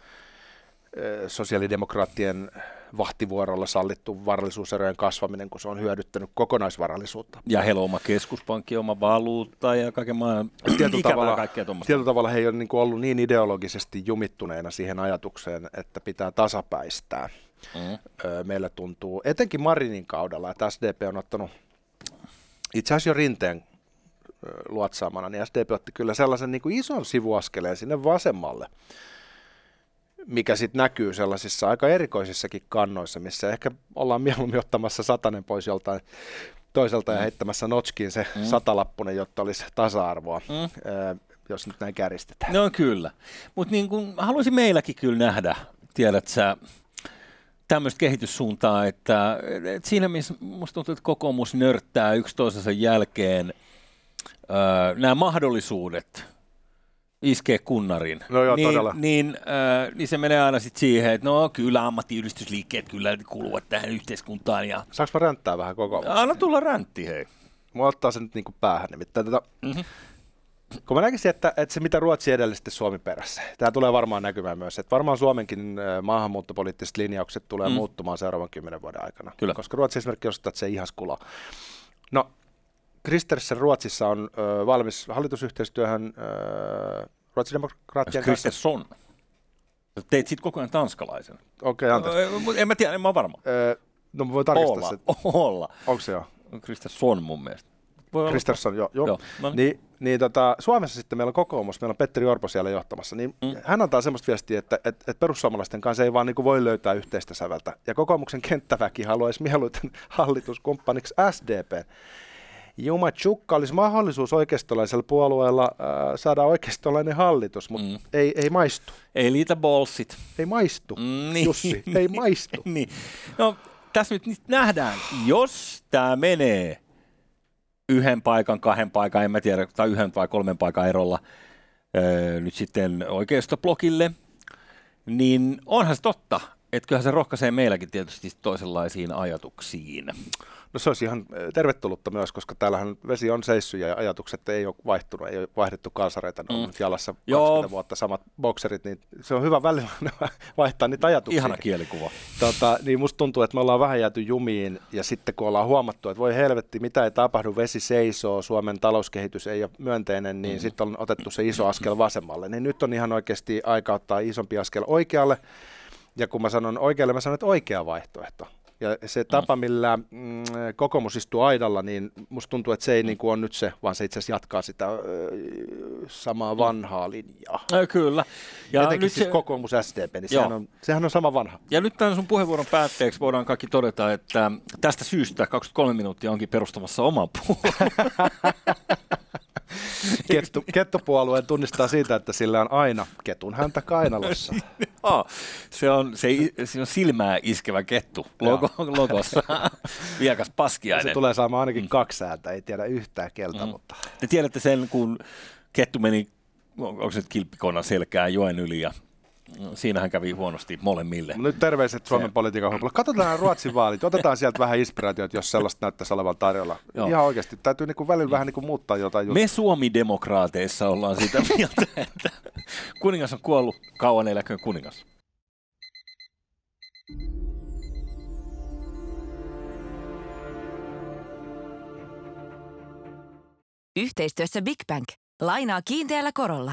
sosiaalidemokraattien 1.27 2.51
vahtivuorolla 2.99 3.67
sallittu 3.67 4.25
varallisuuserojen 4.25 4.97
kasvaminen, 4.97 5.51
kun 5.51 5.61
se 5.61 5.69
on 5.69 5.81
hyödyttänyt 5.81 6.31
kokonaisvarallisuutta. 6.35 7.41
Ja 7.47 7.63
heillä 7.63 7.79
on 7.79 7.85
oma 7.85 8.01
keskuspankki, 8.07 8.77
oma 8.77 9.01
valuutta 9.01 9.75
ja 9.75 9.93
kaiken 9.93 10.17
maan 10.17 10.51
tietyllä 10.77 11.03
tavalla, 11.03 11.37
kaikkea 11.37 11.65
tietyllä 11.65 12.05
tavalla 12.05 12.29
he 12.29 12.39
ei 12.39 12.47
ole 12.47 12.57
niin 12.57 12.69
kuin 12.69 12.81
ollut 12.81 13.01
niin 13.01 13.19
ideologisesti 13.19 14.03
jumittuneena 14.07 14.71
siihen 14.71 14.99
ajatukseen, 14.99 15.71
että 15.77 16.01
pitää 16.01 16.31
tasapäistää. 16.31 17.29
Mm. 17.75 17.99
Meillä 18.45 18.69
tuntuu, 18.69 19.23
etenkin 19.25 19.61
Marinin 19.61 20.07
kaudella, 20.07 20.51
että 20.51 20.71
SDP 20.71 21.03
on 21.09 21.17
ottanut 21.17 21.51
itse 22.75 22.95
asiassa 22.95 23.11
jo 23.11 23.15
rinteen 23.15 23.65
luotsaamana, 24.69 25.29
niin 25.29 25.47
SDP 25.47 25.71
otti 25.71 25.93
kyllä 25.93 26.15
sellaisen 26.15 26.53
niin 26.53 26.63
kuin 26.63 26.77
ison 26.79 27.05
sivuaskeleen 27.05 27.77
sinne 27.77 28.05
vasemmalle, 28.05 28.67
mikä 30.27 30.57
sitten 30.57 30.79
näkyy 30.79 31.15
sellaisissa 31.15 31.69
aika 31.71 31.89
erikoisissakin 31.89 32.63
kannoissa, 32.69 33.21
missä 33.21 33.51
ehkä 33.51 33.71
ollaan 33.95 34.23
mieluummin 34.23 34.59
ottamassa 34.59 35.03
satanen 35.03 35.45
pois 35.45 35.67
joltain 35.67 36.01
toiselta 36.73 37.13
ja 37.13 37.21
heittämässä 37.21 37.69
notskiin 37.69 38.11
se 38.11 38.27
Mm. 38.37 38.45
satalappunen, 38.45 39.17
jotta 39.17 39.43
olisi 39.43 39.65
tasa-arvoa, 39.75 40.41
Mm. 40.49 41.21
jos 41.49 41.67
nyt 41.67 41.77
näin 41.81 41.95
käristetään. 41.95 42.53
No 42.53 42.71
kyllä. 42.71 43.11
Mutta 43.55 43.73
niin 43.73 43.89
kuin 43.89 44.15
haluaisin 44.17 44.55
meilläkin 44.55 44.95
kyllä 44.95 45.19
nähdä, 45.19 45.57
tiedät 45.95 46.29
sä, 46.29 46.57
tämmöistä 47.69 47.99
kehityssuuntaa, 47.99 48.87
että, 48.87 49.39
että 49.75 49.89
siinä 49.89 50.09
missä 50.09 50.35
musta 50.41 50.75
tuntuu, 50.75 50.93
että 50.93 51.03
kokoomus 51.03 51.55
nörttää 51.55 52.13
yksi 52.15 52.37
toisensa 52.37 52.71
jälkeen 52.71 53.55
öö, 54.51 54.95
nämä 54.99 55.15
mahdollisuudet 55.15 56.25
iskee 57.23 57.59
kunnarin, 57.59 58.21
No 58.29 58.45
joo, 58.45 58.57
niin, 58.57 58.69
todella. 58.69 58.93
niin, 58.97 59.37
öö, 59.37 59.91
niin 59.95 60.09
se 60.09 60.19
menee 60.19 60.41
aina 60.43 60.59
sitten 60.59 60.81
siihen, 60.81 61.13
että 61.13 61.25
no 61.29 61.49
kyllä 61.49 61.87
ammattiyhdistysliikkeet 61.87 62.89
kyllä 62.89 63.17
kuuluvat 63.29 63.69
tähän 63.69 63.89
yhteiskuntaan 63.91 64.69
ja 64.69 64.85
Saanko 64.91 65.11
mä 65.15 65.27
ränttää 65.27 65.59
vähän 65.59 65.77
koko 65.77 66.05
anna 66.09 66.35
tulla 66.35 66.61
räntti 66.61 67.07
hei. 67.07 67.27
Mua 67.75 67.89
ottaa 67.89 68.11
se 68.11 68.21
nyt 68.21 68.35
niin 68.35 68.45
kuin 68.45 68.55
päähän. 68.61 68.89
Nimittäin 68.91 69.27
tätä, 69.27 69.43
Mhm. 69.63 69.81
kun 70.87 70.97
mä 70.97 71.01
näkisin, 71.01 71.29
että, 71.31 71.53
että 71.57 71.73
se 71.73 71.81
mitä 71.81 72.01
Ruotsi 72.01 72.33
edellisesti 72.33 72.71
Suomi 72.71 72.99
perässä, 72.99 73.43
tämä 73.59 73.71
tulee 73.71 73.93
varmaan 73.93 74.23
näkymään 74.23 74.59
myös, 74.59 74.79
että 74.79 74.91
varmaan 74.91 75.19
Suomenkin 75.19 75.77
maahanmuuttopoliittiset 76.03 76.97
linjaukset 76.97 77.45
tulee 77.49 77.69
Mm. 77.69 77.75
muuttumaan 77.75 78.19
seuraavan 78.19 78.49
kymmenen 78.51 78.83
vuoden 78.83 79.05
aikana. 79.05 79.33
Kyllä. 79.37 79.55
Koska 79.55 79.77
Ruotsi 79.77 79.99
esimerkiksi 79.99 80.29
osoittaa, 80.29 80.49
että 80.49 80.59
se 80.59 80.87
skula. 80.87 81.19
No, 82.13 82.31
Kristersen 83.03 83.57
Ruotsissa 83.59 84.09
on 84.09 84.31
ö, 84.39 84.67
valmis 84.67 85.07
hallitusyhteistyöhön 85.09 86.15
ö, 86.19 87.07
Ruotsin 87.37 87.55
demokraattien 87.55 88.25
kanssa. 88.25 88.25
Kristersson. 88.25 88.85
Teit 90.11 90.27
sit 90.29 90.41
koko 90.41 90.61
ajan 90.61 90.71
tanskalaisen. 90.71 91.39
Okei, 91.63 91.91
okay, 91.91 91.97
anteeksi. 91.97 92.39
Mut 92.39 92.57
en 92.59 92.69
mä 92.69 92.75
tiedä, 92.75 92.93
en 92.95 93.01
mä 93.01 93.09
ole 93.09 93.15
varma. 93.15 93.39
Ö, 93.47 93.81
no 94.13 94.25
mä 94.25 94.33
voin 94.33 94.47
tarkistaa 94.47 94.73
Olla, 94.73 94.89
se. 94.89 94.99
olla. 95.25 95.69
Onko 95.87 96.01
se 96.01 96.13
jo? 96.13 96.27
Kristersson 96.63 97.23
mun 97.23 97.45
mielestä. 97.45 97.71
Voi. 98.13 98.31
Kristersson, 98.31 98.77
joo. 98.77 98.91
joo. 98.95 99.07
Joo, 99.07 99.19
no 99.43 99.51
niin. 99.51 99.57
Niin, 99.57 99.81
niin 100.01 100.21
tota, 100.21 100.57
Suomessa 100.59 100.95
sitten 100.95 101.19
meillä 101.19 101.29
on 101.31 101.35
kokoomus, 101.35 101.81
meillä 101.81 101.93
on 101.93 101.97
Petteri 101.97 102.27
Orpo 102.27 102.49
siellä 102.49 102.71
johtamassa, 102.71 103.17
niin 103.17 103.35
Mm. 103.43 103.57
hän 103.65 103.83
antaa 103.83 104.01
semmoista 104.03 104.27
viestiä, 104.27 104.59
että, 104.59 104.77
että, 104.77 105.05
että 105.11 105.21
perussuomalaisten 105.21 105.81
kanssa 105.81 106.05
ei 106.05 106.13
vaan 106.13 106.27
niin 106.27 106.35
kuin 106.35 106.45
voi 106.45 106.65
löytää 106.65 106.93
yhteistä 106.93 107.35
säveltä. 107.35 107.77
Ja 107.87 107.95
kokoomuksen 107.95 108.43
kenttäväki 108.43 109.03
haluaisi 109.03 109.43
mieluiten 109.43 109.91
hallituskumppaniksi 110.09 111.15
SDP. 111.31 111.87
Juma 112.85 113.13
Chukka 113.13 113.57
olisi 113.57 113.73
mahdollisuus 113.75 114.33
oikeistolaisella 114.33 115.03
puolueella 115.03 115.63
äh, 115.81 115.87
saada 116.17 116.43
oikeistolainen 116.43 117.17
hallitus, 117.17 117.71
mutta 117.71 117.87
Mm. 117.89 117.99
ei, 118.13 118.33
ei 118.37 118.51
maistu. 118.51 118.93
Ei 119.15 119.33
liitä 119.33 119.57
bolsit. 119.57 120.17
Ei 120.39 120.47
maistu, 120.47 120.97
Mm, 120.97 121.33
niin. 121.33 121.45
Jussi, 121.45 121.83
ei 121.95 122.09
maistu. 122.23 122.63
niin. 122.65 122.89
No, 123.39 123.57
tässä 123.93 124.15
nyt 124.27 124.49
nähdään, 124.49 124.99
jos 125.27 125.85
tämä 125.91 126.17
menee 126.17 126.79
yhden 127.89 128.23
paikan, 128.23 128.61
kahden 128.61 128.91
paikan, 128.91 129.25
en 129.25 129.31
mä 129.31 129.41
tiedä, 129.41 129.67
tai 129.77 129.89
yhden 129.89 130.13
vai 130.15 130.29
kolmen 130.29 130.59
paikan 130.59 130.89
erolla 130.89 131.19
öö, 131.97 132.41
nyt 132.41 132.55
sitten 132.55 133.05
oikeistoblokille, 133.09 134.11
niin 135.07 135.61
onhan 135.67 135.97
se 135.97 136.03
totta, 136.03 136.41
että 136.73 136.87
kyllähän 136.87 137.03
se 137.05 137.11
rohkaisee 137.11 137.51
meilläkin 137.51 137.91
tietysti 137.91 138.31
toisenlaisiin 138.43 139.13
ajatuksiin. 139.13 140.07
No 140.73 140.81
se 140.81 140.91
olisi 140.91 141.05
ihan 141.05 141.19
äh, 141.19 141.49
tervetullutta 141.55 142.11
myös, 142.11 142.33
koska 142.33 142.55
täällähän 142.59 142.97
vesi 143.09 143.31
on 143.31 143.43
seissyt 143.43 143.81
ja 143.81 143.95
ajatukset 143.95 144.49
ei 144.49 144.67
ole 144.67 144.75
vaihtunut, 144.87 145.29
ei 145.29 145.39
ole 145.39 145.49
vaihdettu 145.57 145.91
kalsareita, 145.91 146.43
ne 146.49 146.55
on 146.55 146.67
Mm. 146.67 146.73
jalassa 146.79 147.15
Joo. 147.27 147.41
20 147.47 147.71
vuotta 147.71 147.97
samat 147.97 148.21
bokserit, 148.41 148.85
niin 148.85 149.01
se 149.23 149.35
on 149.35 149.43
hyvä 149.43 149.63
välillä 149.63 149.89
vaihtaa 150.59 150.89
niitä 150.89 151.07
ajatuksia. 151.07 151.39
Ihana 151.39 151.57
kielikuva. 151.57 152.11
Tota, 152.41 152.79
niin 152.83 153.01
musta 153.01 153.17
tuntuu, 153.17 153.43
että 153.43 153.57
me 153.57 153.61
ollaan 153.61 153.81
vähän 153.81 154.01
jääty 154.01 154.21
jumiin 154.21 154.81
ja 154.93 155.05
sitten 155.05 155.35
kun 155.35 155.49
ollaan 155.49 155.67
huomattu, 155.67 156.09
että 156.09 156.19
voi 156.19 156.35
helvetti, 156.35 156.79
mitä 156.79 157.05
ei 157.05 157.11
tapahdu, 157.11 157.57
vesi 157.57 157.81
seisoo, 157.81 158.43
Suomen 158.43 158.81
talouskehitys 158.81 159.47
ei 159.47 159.63
ole 159.65 159.71
myönteinen, 159.79 160.43
niin 160.43 160.57
mm. 160.57 160.61
sitten 160.61 160.87
on 160.87 160.97
otettu 160.99 161.31
se 161.31 161.45
iso 161.49 161.67
askel 161.67 161.99
vasemmalle. 161.99 162.49
Niin 162.49 162.63
nyt 162.63 162.83
on 162.83 162.93
ihan 162.93 163.13
oikeasti 163.13 163.61
aika 163.65 163.95
ottaa 163.95 164.19
isompi 164.19 164.59
askel 164.59 164.85
oikealle. 164.87 165.39
Ja 166.17 166.29
kun 166.29 166.43
mä 166.43 166.51
sanon 166.51 166.79
oikealle, 166.79 167.13
mä 167.13 167.21
sanon, 167.21 167.35
että 167.35 167.47
oikea 167.47 167.87
vaihtoehto. 167.87 168.47
Ja 168.81 168.97
se 169.09 169.25
tapa, 169.25 169.57
millä 169.57 169.97
mm, 169.97 170.45
kokoomus 170.77 171.17
istuu 171.17 171.41
aidalla, 171.41 171.83
niin 171.83 172.13
musta 172.29 172.51
tuntuu, 172.51 172.73
että 172.73 172.85
se 172.85 172.93
ei 172.95 173.03
niin 173.03 173.19
kuin 173.19 173.33
on 173.33 173.41
nyt 173.41 173.53
se, 173.53 173.73
vaan 173.83 173.95
se 173.95 174.05
itse 174.05 174.19
asiassa 174.19 174.33
jatkaa 174.33 174.63
sitä 174.63 174.89
ö, 174.89 174.99
samaa 176.09 176.57
vanhaa 176.59 177.11
linjaa. 177.11 177.65
Ö, 177.73 177.87
kyllä. 177.87 178.25
Ja 178.73 178.81
Ja 178.81 178.87
Etenkin 178.87 179.07
nyt, 179.07 179.13
siis 179.13 179.25
se, 179.27 179.31
kokoomus 179.31 179.71
SDP, 179.83 180.15
niin 180.15 180.29
Joo. 180.31 180.43
sehän 180.43 180.53
on, 180.53 180.69
sehän 180.83 181.05
on 181.05 181.11
sama 181.11 181.35
vanha. 181.35 181.59
ja 181.71 181.81
nyt 181.81 181.95
tämän 181.97 182.15
sun 182.15 182.27
puheenvuoron 182.27 182.67
päätteeksi 182.71 183.21
voidaan 183.21 183.45
kaikki 183.45 183.67
todeta, 183.67 184.13
että 184.13 184.51
tästä 184.81 185.05
syystä 185.05 185.47
23 185.47 185.95
minuuttia 185.95 186.31
onkin 186.31 186.49
perustamassa 186.49 187.03
oman 187.03 187.29
puolueen. 187.29 187.91
Kettu, 190.33 190.65
kettupuolueen 190.73 191.47
tunnistaa 191.47 191.89
siitä, 191.89 192.15
että 192.15 192.33
sillä 192.33 192.61
on 192.61 192.73
aina 192.73 193.07
ketun 193.25 193.55
häntä 193.55 193.83
kainalossa. 193.83 194.55
Joo, 195.05 195.25
se 195.71 195.91
on, 195.91 196.17
se, 196.17 196.29
se 196.65 196.81
on 196.81 196.87
silmää 196.87 197.39
iskevä 197.43 197.83
kettu 197.83 198.27
logo, 198.41 198.69
logossa. 198.79 199.43
Viekas 200.21 200.51
paskiainen. 200.57 201.11
Se 201.11 201.13
tulee 201.15 201.35
saamaan 201.35 201.61
ainakin 201.61 201.89
kaksi 201.89 202.25
ääntä, 202.25 202.51
ei 202.51 202.63
tiedä 202.63 202.85
yhtään 202.85 203.31
keltä, 203.35 203.65
Mm. 203.65 203.69
mutta 203.69 203.95
Te 204.21 204.27
tiedätte 204.27 204.61
sen, 204.61 204.89
kun 204.91 205.19
kettu 205.73 205.99
meni, 205.99 206.29
onko 206.79 207.11
se 207.11 207.19
nyt 207.19 207.29
kilppikonan 207.29 207.85
selkään 207.85 208.35
joen 208.35 208.59
yli 208.59 208.81
ja 208.81 208.93
siinähän 209.75 210.11
kävi 210.11 210.33
huonosti 210.33 210.79
molemmille. 210.83 211.35
nyt 211.39 211.59
terveiset 211.59 212.07
Suomen 212.07 212.29
Se- 212.29 212.33
politiikan 212.33 212.71
huipulla. 212.71 212.93
Katsotaan 212.95 213.39
Ruotsin 213.39 213.75
vaalit, 213.75 214.05
otetaan 214.05 214.37
sieltä 214.37 214.59
vähän 214.59 214.79
inspiraatiota, 214.79 215.37
jos 215.37 215.51
sellaista 215.51 215.87
näyttäisi 215.87 216.15
olevan 216.15 216.37
tarjolla. 216.37 216.77
Joo. 216.95 217.09
Ihan 217.09 217.25
oikeasti, 217.25 217.57
täytyy 217.63 217.87
niinku 217.87 218.09
välillä 218.09 218.31
vähän 218.31 218.47
niinku 218.47 218.61
muuttaa 218.61 218.97
jotain 218.97 219.27
juttua. 219.27 219.43
Me 219.43 219.47
Suomi-demokraateissa 219.49 220.89
ollaan 220.89 221.17
sitä 221.17 221.43
mieltä, 221.57 221.83
että 221.97 222.31
kuningas 223.01 223.33
on 223.33 223.41
kuollut, 223.43 223.77
kauan 223.99 224.29
eläköön 224.29 224.61
kuningas. 224.65 225.05
Yhteistyössä 233.97 234.63
Big 234.63 234.79
Bank. 234.89 235.05
Lainaa 235.43 235.83
kiinteällä 235.83 236.31
korolla. 236.35 236.73